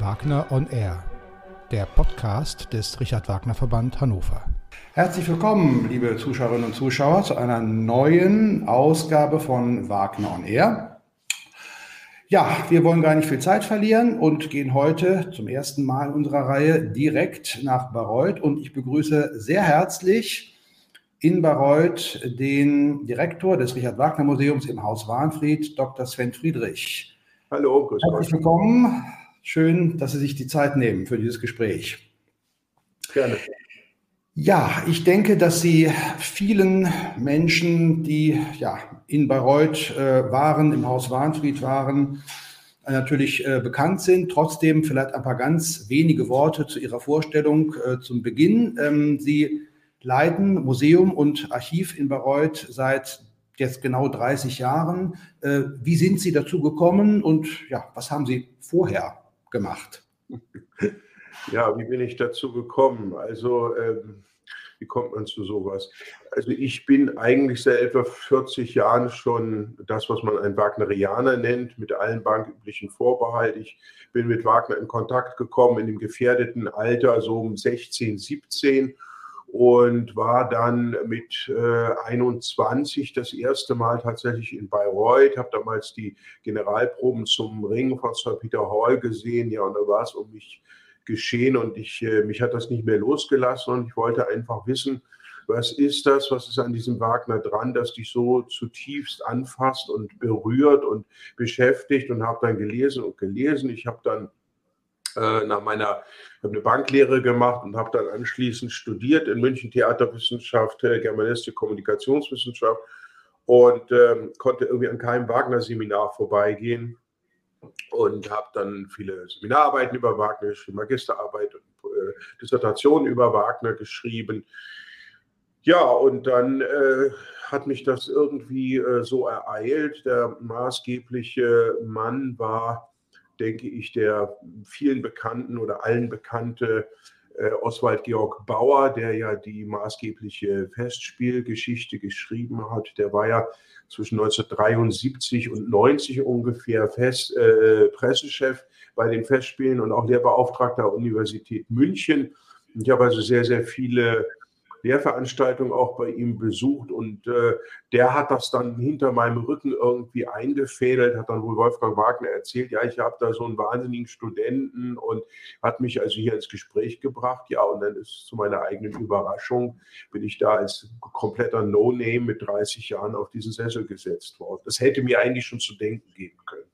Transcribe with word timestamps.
Wagner 0.00 0.46
on 0.50 0.68
Air, 0.70 1.04
der 1.70 1.86
Podcast 1.86 2.72
des 2.72 3.00
Richard 3.00 3.28
Wagner 3.28 3.54
Verband 3.54 4.00
Hannover. 4.00 4.44
Herzlich 4.94 5.28
willkommen, 5.28 5.88
liebe 5.88 6.16
Zuschauerinnen 6.16 6.64
und 6.64 6.74
Zuschauer, 6.74 7.24
zu 7.24 7.36
einer 7.36 7.60
neuen 7.60 8.68
Ausgabe 8.68 9.40
von 9.40 9.88
Wagner 9.88 10.34
on 10.34 10.44
Air. 10.44 11.00
Ja, 12.28 12.56
wir 12.68 12.84
wollen 12.84 13.02
gar 13.02 13.14
nicht 13.14 13.28
viel 13.28 13.38
Zeit 13.38 13.64
verlieren 13.64 14.18
und 14.18 14.50
gehen 14.50 14.74
heute 14.74 15.30
zum 15.30 15.48
ersten 15.48 15.84
Mal 15.84 16.08
in 16.08 16.14
unserer 16.14 16.48
Reihe 16.48 16.82
direkt 16.82 17.60
nach 17.62 17.92
Bayreuth 17.92 18.40
und 18.40 18.58
ich 18.58 18.72
begrüße 18.72 19.40
sehr 19.40 19.62
herzlich 19.62 20.58
in 21.20 21.42
Bayreuth 21.42 22.20
den 22.38 23.06
Direktor 23.06 23.56
des 23.56 23.74
Richard 23.74 23.98
Wagner 23.98 24.24
Museums 24.24 24.66
im 24.66 24.82
Haus 24.82 25.08
Warnfried, 25.08 25.78
Dr. 25.78 26.06
Sven 26.06 26.32
Friedrich. 26.32 27.18
Hallo, 27.50 27.86
grüß. 27.86 28.02
Herzlich 28.02 28.32
willkommen. 28.34 29.04
Schön, 29.50 29.96
dass 29.96 30.12
Sie 30.12 30.18
sich 30.18 30.34
die 30.34 30.46
Zeit 30.46 30.76
nehmen 30.76 31.06
für 31.06 31.16
dieses 31.16 31.40
Gespräch. 31.40 32.12
Gerne. 33.14 33.38
Ja, 34.34 34.82
ich 34.86 35.04
denke, 35.04 35.38
dass 35.38 35.62
Sie 35.62 35.90
vielen 36.18 36.86
Menschen, 37.16 38.02
die 38.04 38.38
ja 38.58 38.78
in 39.06 39.26
Bayreuth 39.26 39.96
äh, 39.96 40.30
waren, 40.30 40.74
im 40.74 40.86
Haus 40.86 41.08
Warnfried 41.08 41.62
waren, 41.62 42.22
äh, 42.84 42.92
natürlich 42.92 43.46
äh, 43.46 43.60
bekannt 43.60 44.02
sind. 44.02 44.30
Trotzdem 44.30 44.84
vielleicht 44.84 45.14
ein 45.14 45.22
paar 45.22 45.36
ganz 45.36 45.88
wenige 45.88 46.28
Worte 46.28 46.66
zu 46.66 46.78
Ihrer 46.78 47.00
Vorstellung 47.00 47.74
äh, 47.86 48.00
zum 48.00 48.20
Beginn. 48.20 48.78
Ähm, 48.78 49.18
Sie 49.18 49.62
leiten 50.02 50.56
Museum 50.56 51.14
und 51.14 51.50
Archiv 51.52 51.98
in 51.98 52.10
Bayreuth 52.10 52.66
seit 52.68 53.24
jetzt 53.56 53.80
genau 53.80 54.08
30 54.08 54.58
Jahren. 54.58 55.14
Äh, 55.40 55.62
wie 55.80 55.96
sind 55.96 56.20
Sie 56.20 56.32
dazu 56.32 56.60
gekommen 56.60 57.22
und 57.22 57.48
ja, 57.70 57.90
was 57.94 58.10
haben 58.10 58.26
Sie 58.26 58.48
vorher 58.60 59.16
gemacht? 59.50 60.04
Ja, 61.52 61.76
wie 61.78 61.84
bin 61.84 62.00
ich 62.00 62.16
dazu 62.16 62.52
gekommen? 62.52 63.14
Also, 63.14 63.76
ähm, 63.76 64.24
wie 64.80 64.86
kommt 64.86 65.14
man 65.14 65.26
zu 65.26 65.44
sowas? 65.44 65.90
Also, 66.32 66.50
ich 66.50 66.84
bin 66.84 67.16
eigentlich 67.16 67.62
seit 67.62 67.80
etwa 67.80 68.04
40 68.04 68.74
Jahren 68.74 69.08
schon 69.08 69.78
das, 69.86 70.10
was 70.10 70.22
man 70.22 70.38
ein 70.38 70.56
Wagnerianer 70.56 71.36
nennt, 71.36 71.78
mit 71.78 71.92
allen 71.92 72.22
banküblichen 72.22 72.90
Vorbehalt. 72.90 73.56
Ich 73.56 73.78
bin 74.12 74.26
mit 74.26 74.44
Wagner 74.44 74.76
in 74.78 74.88
Kontakt 74.88 75.36
gekommen 75.36 75.78
in 75.78 75.86
dem 75.86 75.98
gefährdeten 75.98 76.68
Alter, 76.68 77.20
so 77.20 77.40
um 77.40 77.56
16, 77.56 78.18
17 78.18 78.94
und 79.50 80.14
war 80.14 80.48
dann 80.48 80.96
mit 81.06 81.48
äh, 81.48 81.90
21 82.04 83.14
das 83.14 83.32
erste 83.32 83.74
Mal 83.74 83.98
tatsächlich 83.98 84.52
in 84.52 84.68
Bayreuth, 84.68 85.36
habe 85.36 85.48
damals 85.52 85.94
die 85.94 86.16
Generalproben 86.42 87.24
zum 87.24 87.64
Ring 87.64 87.98
von 87.98 88.14
Sir 88.14 88.38
Peter 88.38 88.70
Hall 88.70 89.00
gesehen, 89.00 89.50
ja, 89.50 89.62
und 89.62 89.74
da 89.74 89.80
war 89.80 90.02
es 90.02 90.14
um 90.14 90.30
mich 90.32 90.62
geschehen 91.06 91.56
und 91.56 91.76
ich, 91.78 92.02
äh, 92.02 92.22
mich 92.24 92.42
hat 92.42 92.52
das 92.52 92.68
nicht 92.68 92.84
mehr 92.84 92.98
losgelassen 92.98 93.72
und 93.72 93.86
ich 93.86 93.96
wollte 93.96 94.28
einfach 94.28 94.66
wissen, 94.66 95.02
was 95.48 95.72
ist 95.72 96.04
das, 96.04 96.30
was 96.30 96.46
ist 96.46 96.58
an 96.58 96.74
diesem 96.74 97.00
Wagner 97.00 97.38
dran, 97.38 97.72
das 97.72 97.94
dich 97.94 98.12
so 98.12 98.42
zutiefst 98.42 99.24
anfasst 99.24 99.88
und 99.88 100.18
berührt 100.18 100.84
und 100.84 101.06
beschäftigt? 101.38 102.10
Und 102.10 102.22
habe 102.22 102.38
dann 102.42 102.58
gelesen 102.58 103.02
und 103.02 103.16
gelesen. 103.16 103.70
Ich 103.70 103.86
habe 103.86 103.98
dann 104.04 104.28
äh, 105.16 105.44
nach 105.44 105.62
meiner, 105.62 105.86
habe 105.86 106.04
eine 106.42 106.60
Banklehre 106.60 107.22
gemacht 107.22 107.64
und 107.64 107.76
habe 107.76 107.90
dann 107.92 108.08
anschließend 108.08 108.72
studiert 108.72 109.28
in 109.28 109.40
München 109.40 109.70
Theaterwissenschaft, 109.70 110.82
äh, 110.84 111.00
Germanistik, 111.00 111.54
Kommunikationswissenschaft 111.54 112.80
und 113.46 113.90
ähm, 113.92 114.32
konnte 114.38 114.66
irgendwie 114.66 114.88
an 114.88 114.98
keinem 114.98 115.28
Wagner-Seminar 115.28 116.12
vorbeigehen 116.14 116.98
und 117.90 118.30
habe 118.30 118.48
dann 118.54 118.86
viele 118.88 119.28
Seminararbeiten 119.28 119.96
über 119.96 120.16
Wagner 120.18 120.50
geschrieben, 120.50 120.76
Magisterarbeit 120.76 121.54
und 121.54 121.62
äh, 121.90 122.12
Dissertationen 122.40 123.06
über 123.06 123.32
Wagner 123.32 123.72
geschrieben. 123.72 124.44
Ja, 125.62 125.82
und 125.82 126.26
dann 126.26 126.60
äh, 126.60 127.10
hat 127.44 127.66
mich 127.66 127.84
das 127.84 128.08
irgendwie 128.08 128.76
äh, 128.76 129.02
so 129.02 129.28
ereilt. 129.28 130.04
Der 130.04 130.36
maßgebliche 130.40 131.78
Mann 131.84 132.38
war 132.38 132.94
denke 133.40 133.68
ich, 133.68 133.92
der 133.92 134.36
vielen 134.64 135.02
Bekannten 135.02 135.58
oder 135.58 135.84
allen 135.84 136.08
bekannte 136.08 136.88
äh, 137.38 137.50
Oswald 137.62 138.04
Georg 138.04 138.44
Bauer, 138.46 138.90
der 138.90 139.14
ja 139.16 139.36
die 139.36 139.64
maßgebliche 139.64 140.70
Festspielgeschichte 140.74 141.98
geschrieben 141.98 142.70
hat. 142.70 142.92
Der 142.98 143.12
war 143.12 143.28
ja 143.28 143.46
zwischen 143.88 144.18
1973 144.18 145.50
und 145.50 145.70
90 145.70 146.22
ungefähr 146.22 146.88
Fest, 146.88 147.36
äh, 147.36 147.88
Pressechef 147.88 148.64
bei 148.94 149.08
den 149.08 149.24
Festspielen 149.24 149.80
und 149.80 149.92
auch 149.92 150.08
Lehrbeauftragter 150.08 150.82
der 150.82 150.92
Universität 150.92 151.70
München. 151.70 152.34
Ich 152.74 152.90
habe 152.90 153.04
also 153.04 153.20
sehr, 153.20 153.44
sehr 153.44 153.62
viele 153.62 154.26
Lehrveranstaltung 154.82 155.72
auch 155.72 155.96
bei 155.96 156.10
ihm 156.10 156.38
besucht 156.38 156.90
und 156.90 157.26
äh, 157.26 157.54
der 157.92 158.14
hat 158.14 158.30
das 158.30 158.50
dann 158.50 158.78
hinter 158.78 159.12
meinem 159.12 159.38
Rücken 159.38 159.72
irgendwie 159.72 160.26
eingefädelt, 160.26 161.16
hat 161.16 161.28
dann 161.28 161.42
wohl 161.42 161.56
Wolfgang 161.56 161.96
Wagner 161.96 162.28
erzählt, 162.28 162.70
ja, 162.70 162.82
ich 162.84 162.98
habe 162.98 163.16
da 163.20 163.32
so 163.32 163.44
einen 163.44 163.58
wahnsinnigen 163.58 164.06
Studenten 164.06 164.96
und 164.96 165.22
hat 165.62 165.80
mich 165.80 166.00
also 166.00 166.16
hier 166.16 166.34
ins 166.34 166.48
Gespräch 166.48 167.00
gebracht, 167.00 167.46
ja, 167.50 167.62
und 167.62 167.80
dann 167.80 167.96
ist 167.96 168.26
zu 168.26 168.36
meiner 168.36 168.62
eigenen 168.62 168.92
Überraschung, 168.92 169.80
bin 170.12 170.22
ich 170.22 170.38
da 170.38 170.54
als 170.54 170.90
kompletter 171.00 171.62
No-Name 171.62 172.20
mit 172.20 172.46
30 172.46 172.88
Jahren 172.88 173.14
auf 173.14 173.30
diesen 173.30 173.52
Sessel 173.52 173.86
gesetzt 173.86 174.38
worden. 174.40 174.62
Das 174.64 174.80
hätte 174.80 175.02
mir 175.02 175.18
eigentlich 175.18 175.46
schon 175.46 175.60
zu 175.60 175.76
denken 175.76 176.12
geben 176.14 176.38
können. 176.46 176.68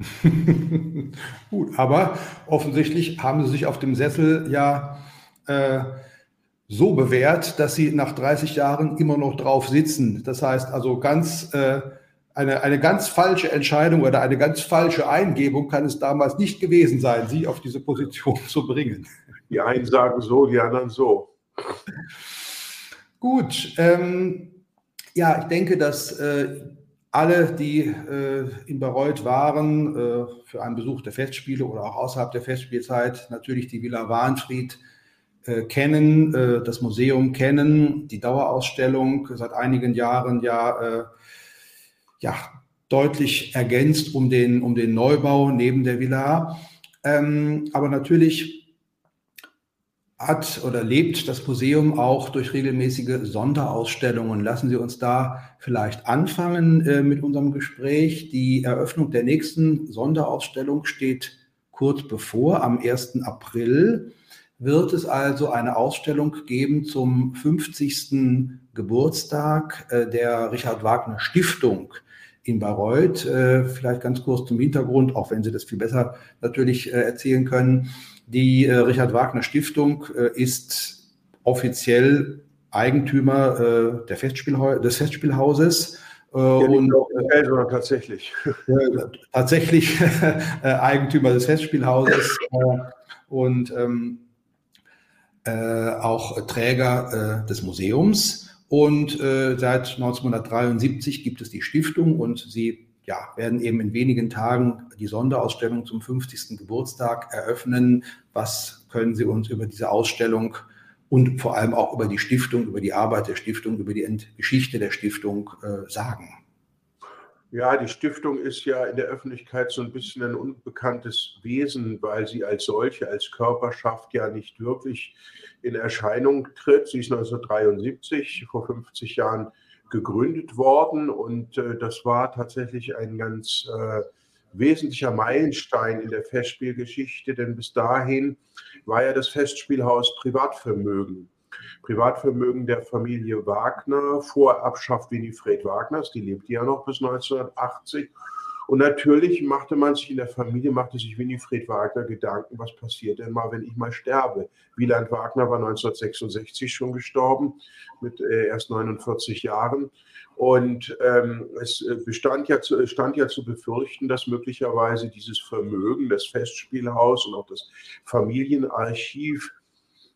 Gut, 1.50 1.78
aber 1.78 2.18
offensichtlich 2.46 3.18
haben 3.20 3.44
Sie 3.44 3.52
sich 3.52 3.66
auf 3.66 3.78
dem 3.78 3.94
Sessel 3.94 4.50
ja 4.50 4.98
äh, 5.46 5.80
so 6.68 6.94
bewährt, 6.94 7.58
dass 7.58 7.74
sie 7.74 7.92
nach 7.92 8.12
30 8.12 8.56
Jahren 8.56 8.96
immer 8.96 9.18
noch 9.18 9.36
drauf 9.36 9.68
sitzen. 9.68 10.22
Das 10.24 10.42
heißt 10.42 10.72
also 10.72 10.98
ganz 10.98 11.52
äh, 11.52 11.80
eine, 12.34 12.62
eine 12.62 12.80
ganz 12.80 13.08
falsche 13.08 13.52
Entscheidung 13.52 14.02
oder 14.02 14.20
eine 14.20 14.36
ganz 14.36 14.60
falsche 14.60 15.08
Eingebung 15.08 15.68
kann 15.68 15.84
es 15.84 15.98
damals 15.98 16.38
nicht 16.38 16.60
gewesen 16.60 17.00
sein, 17.00 17.28
sie 17.28 17.46
auf 17.46 17.60
diese 17.60 17.80
Position 17.80 18.38
zu 18.48 18.66
bringen. 18.66 19.06
Die 19.50 19.60
einen 19.60 19.84
sagen 19.84 20.20
so, 20.20 20.46
die 20.46 20.58
anderen 20.58 20.90
so. 20.90 21.36
Gut, 23.20 23.74
ähm, 23.78 24.50
ja, 25.14 25.38
ich 25.40 25.44
denke, 25.44 25.78
dass 25.78 26.12
äh, 26.18 26.62
alle, 27.12 27.52
die 27.52 27.82
äh, 27.82 28.48
in 28.66 28.80
Bayreuth 28.80 29.24
waren, 29.24 29.94
äh, 29.96 30.26
für 30.44 30.62
einen 30.62 30.74
Besuch 30.74 31.02
der 31.02 31.12
Festspiele 31.12 31.64
oder 31.64 31.84
auch 31.84 31.94
außerhalb 31.96 32.32
der 32.32 32.42
Festspielzeit, 32.42 33.28
natürlich 33.30 33.68
die 33.68 33.82
Villa 33.82 34.08
Warnfried 34.08 34.78
kennen, 35.68 36.34
äh, 36.34 36.62
das 36.64 36.80
Museum 36.80 37.32
kennen, 37.32 38.08
die 38.08 38.20
Dauerausstellung 38.20 39.28
seit 39.34 39.52
einigen 39.52 39.94
Jahren 39.94 40.42
ja, 40.42 40.80
äh, 40.80 41.04
ja 42.20 42.34
deutlich 42.88 43.54
ergänzt 43.54 44.14
um 44.14 44.30
den, 44.30 44.62
um 44.62 44.74
den 44.74 44.94
Neubau 44.94 45.50
neben 45.50 45.84
der 45.84 46.00
Villa. 46.00 46.58
Ähm, 47.02 47.68
aber 47.72 47.88
natürlich 47.88 48.64
hat 50.18 50.62
oder 50.64 50.82
lebt 50.82 51.28
das 51.28 51.46
Museum 51.46 51.98
auch 51.98 52.30
durch 52.30 52.52
regelmäßige 52.52 53.18
Sonderausstellungen. 53.24 54.40
Lassen 54.40 54.68
Sie 54.70 54.76
uns 54.76 54.98
da 54.98 55.42
vielleicht 55.58 56.06
anfangen 56.06 56.86
äh, 56.86 57.02
mit 57.02 57.22
unserem 57.22 57.52
Gespräch. 57.52 58.30
Die 58.30 58.64
Eröffnung 58.64 59.10
der 59.10 59.24
nächsten 59.24 59.92
Sonderausstellung 59.92 60.84
steht 60.84 61.36
kurz 61.70 62.06
bevor, 62.06 62.62
am 62.62 62.78
1. 62.78 63.22
April 63.24 64.12
wird 64.64 64.92
es 64.92 65.04
also 65.04 65.50
eine 65.50 65.76
Ausstellung 65.76 66.34
geben 66.46 66.84
zum 66.84 67.34
50. 67.34 68.50
Geburtstag 68.74 69.86
äh, 69.90 70.08
der 70.08 70.50
Richard 70.52 70.82
Wagner 70.82 71.20
Stiftung 71.20 71.92
in 72.42 72.58
Bayreuth. 72.58 73.26
Äh, 73.26 73.64
vielleicht 73.64 74.00
ganz 74.00 74.22
kurz 74.22 74.48
zum 74.48 74.58
Hintergrund, 74.58 75.14
auch 75.16 75.30
wenn 75.30 75.42
Sie 75.42 75.52
das 75.52 75.64
viel 75.64 75.78
besser 75.78 76.14
natürlich 76.40 76.92
äh, 76.92 77.02
erzählen 77.02 77.44
können. 77.44 77.90
Die 78.26 78.64
Richard 78.64 79.12
Wagner 79.12 79.42
Stiftung 79.42 80.06
ist 80.34 81.12
offiziell 81.42 82.40
Eigentümer 82.70 84.00
der 84.08 84.16
Festspielhau 84.16 84.78
des 84.78 84.96
Festspielhauses. 84.96 85.98
Ja, 86.36 86.40
und 86.40 86.90
äh, 87.30 87.44
tatsächlich. 87.70 88.32
tatsächlich 89.30 90.00
Eigentümer 90.62 91.32
des 91.32 91.44
Festspielhauses. 91.44 92.36
und 93.28 93.72
ähm, 93.76 94.23
äh, 95.44 95.90
auch 95.90 96.46
Träger 96.46 97.42
äh, 97.44 97.46
des 97.46 97.62
Museums. 97.62 98.50
Und 98.68 99.20
äh, 99.20 99.56
seit 99.58 99.94
1973 99.94 101.22
gibt 101.22 101.40
es 101.40 101.50
die 101.50 101.62
Stiftung 101.62 102.18
und 102.18 102.38
sie 102.38 102.86
ja, 103.04 103.16
werden 103.36 103.60
eben 103.60 103.80
in 103.80 103.92
wenigen 103.92 104.30
Tagen 104.30 104.84
die 104.98 105.06
Sonderausstellung 105.06 105.84
zum 105.84 106.00
50. 106.00 106.58
Geburtstag 106.58 107.28
eröffnen. 107.32 108.04
Was 108.32 108.86
können 108.90 109.14
Sie 109.14 109.24
uns 109.24 109.48
über 109.48 109.66
diese 109.66 109.90
Ausstellung 109.90 110.56
und 111.10 111.40
vor 111.40 111.56
allem 111.56 111.74
auch 111.74 111.92
über 111.92 112.06
die 112.06 112.18
Stiftung, 112.18 112.64
über 112.64 112.80
die 112.80 112.94
Arbeit 112.94 113.28
der 113.28 113.36
Stiftung, 113.36 113.78
über 113.78 113.92
die 113.92 114.06
Geschichte 114.36 114.78
der 114.78 114.90
Stiftung 114.90 115.50
äh, 115.62 115.90
sagen? 115.90 116.43
Ja, 117.54 117.76
die 117.76 117.86
Stiftung 117.86 118.38
ist 118.38 118.64
ja 118.64 118.84
in 118.84 118.96
der 118.96 119.04
Öffentlichkeit 119.04 119.70
so 119.70 119.80
ein 119.80 119.92
bisschen 119.92 120.24
ein 120.24 120.34
unbekanntes 120.34 121.38
Wesen, 121.42 122.02
weil 122.02 122.26
sie 122.26 122.44
als 122.44 122.64
solche, 122.64 123.08
als 123.08 123.30
Körperschaft 123.30 124.12
ja 124.12 124.28
nicht 124.28 124.58
wirklich 124.58 125.14
in 125.62 125.76
Erscheinung 125.76 126.48
tritt. 126.56 126.88
Sie 126.88 126.98
ist 126.98 127.12
1973, 127.12 128.46
vor 128.50 128.66
50 128.66 129.14
Jahren, 129.14 129.52
gegründet 129.88 130.56
worden 130.56 131.10
und 131.10 131.56
äh, 131.56 131.78
das 131.78 132.04
war 132.04 132.32
tatsächlich 132.32 132.96
ein 132.96 133.18
ganz 133.18 133.68
äh, 133.72 134.00
wesentlicher 134.52 135.12
Meilenstein 135.12 136.00
in 136.00 136.10
der 136.10 136.24
Festspielgeschichte, 136.24 137.34
denn 137.34 137.54
bis 137.54 137.72
dahin 137.72 138.36
war 138.84 139.04
ja 139.04 139.12
das 139.12 139.28
Festspielhaus 139.28 140.16
Privatvermögen. 140.16 141.28
Privatvermögen 141.82 142.66
der 142.66 142.82
Familie 142.82 143.46
Wagner 143.46 144.22
vor 144.22 144.64
Abschaff 144.64 145.10
Winifred 145.10 145.64
Wagners, 145.64 146.12
die 146.12 146.20
lebte 146.20 146.52
ja 146.52 146.64
noch 146.64 146.84
bis 146.84 147.02
1980. 147.02 148.10
Und 148.66 148.78
natürlich 148.78 149.42
machte 149.42 149.76
man 149.76 149.94
sich 149.94 150.10
in 150.10 150.16
der 150.16 150.26
Familie, 150.26 150.72
machte 150.72 150.98
sich 150.98 151.18
Winifred 151.18 151.68
Wagner 151.68 152.04
Gedanken, 152.04 152.58
was 152.58 152.74
passiert 152.76 153.18
denn 153.18 153.32
mal, 153.32 153.50
wenn 153.52 153.62
ich 153.62 153.76
mal 153.76 153.92
sterbe. 153.92 154.48
Wieland 154.76 155.10
Wagner 155.10 155.50
war 155.50 155.58
1966 155.58 156.72
schon 156.72 156.92
gestorben, 156.92 157.54
mit 158.00 158.20
äh, 158.20 158.46
erst 158.46 158.70
49 158.70 159.42
Jahren. 159.42 159.90
Und 160.36 160.96
ähm, 161.00 161.48
es 161.60 161.86
äh, 161.86 161.96
bestand 162.04 162.48
ja 162.48 162.60
zu, 162.60 162.86
stand 162.86 163.16
ja 163.16 163.28
zu 163.28 163.44
befürchten, 163.44 164.08
dass 164.08 164.26
möglicherweise 164.26 165.08
dieses 165.08 165.38
Vermögen, 165.40 166.08
das 166.08 166.26
Festspielhaus 166.26 167.26
und 167.26 167.34
auch 167.34 167.46
das 167.46 167.70
Familienarchiv 168.04 169.52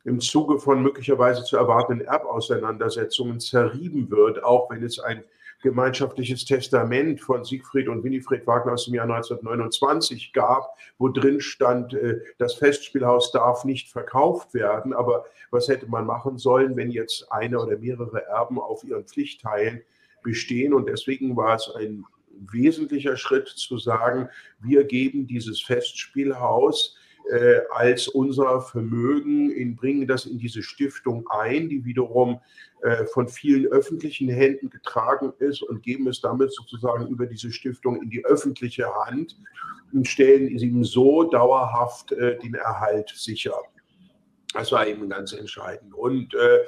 im 0.08 0.20
Zuge 0.20 0.58
von 0.58 0.82
möglicherweise 0.82 1.44
zu 1.44 1.56
erwartenden 1.56 2.06
Erbauseinandersetzungen 2.06 3.40
zerrieben 3.40 4.10
wird, 4.10 4.42
auch 4.42 4.70
wenn 4.70 4.82
es 4.82 4.98
ein 4.98 5.22
gemeinschaftliches 5.60 6.44
Testament 6.44 7.20
von 7.20 7.44
Siegfried 7.44 7.88
und 7.88 8.04
Winifred 8.04 8.46
Wagner 8.46 8.74
aus 8.74 8.86
dem 8.86 8.94
Jahr 8.94 9.04
1929 9.04 10.32
gab, 10.32 10.76
wo 10.98 11.08
drin 11.08 11.40
stand, 11.40 11.94
äh, 11.94 12.20
das 12.38 12.54
Festspielhaus 12.54 13.32
darf 13.32 13.64
nicht 13.64 13.90
verkauft 13.90 14.54
werden. 14.54 14.92
Aber 14.92 15.26
was 15.50 15.68
hätte 15.68 15.86
man 15.88 16.06
machen 16.06 16.38
sollen, 16.38 16.76
wenn 16.76 16.90
jetzt 16.90 17.30
eine 17.32 17.58
oder 17.60 17.76
mehrere 17.76 18.24
Erben 18.26 18.60
auf 18.60 18.84
ihren 18.84 19.04
Pflichtteilen 19.04 19.82
bestehen? 20.22 20.72
Und 20.72 20.88
deswegen 20.88 21.36
war 21.36 21.56
es 21.56 21.70
ein 21.76 22.04
wesentlicher 22.52 23.16
Schritt 23.16 23.48
zu 23.48 23.78
sagen, 23.78 24.28
wir 24.60 24.84
geben 24.84 25.26
dieses 25.26 25.60
Festspielhaus 25.60 26.96
äh, 27.30 27.60
als 27.70 28.08
unser 28.08 28.60
Vermögen, 28.60 29.50
in, 29.50 29.76
bringen 29.76 30.06
das 30.06 30.26
in 30.26 30.38
diese 30.38 30.62
Stiftung 30.62 31.28
ein, 31.28 31.68
die 31.68 31.84
wiederum 31.84 32.40
äh, 32.82 33.04
von 33.06 33.28
vielen 33.28 33.66
öffentlichen 33.66 34.28
Händen 34.28 34.70
getragen 34.70 35.32
ist 35.38 35.62
und 35.62 35.82
geben 35.82 36.06
es 36.08 36.20
damit 36.20 36.52
sozusagen 36.52 37.06
über 37.08 37.26
diese 37.26 37.52
Stiftung 37.52 38.00
in 38.02 38.10
die 38.10 38.24
öffentliche 38.24 38.86
Hand 39.04 39.36
und 39.92 40.06
stellen 40.06 40.48
ihm 40.48 40.84
so 40.84 41.24
dauerhaft 41.24 42.12
äh, 42.12 42.38
den 42.38 42.54
Erhalt 42.54 43.10
sicher. 43.14 43.54
Das 44.54 44.72
war 44.72 44.86
eben 44.86 45.10
ganz 45.10 45.34
entscheidend. 45.34 45.92
Und 45.92 46.34
äh, 46.34 46.60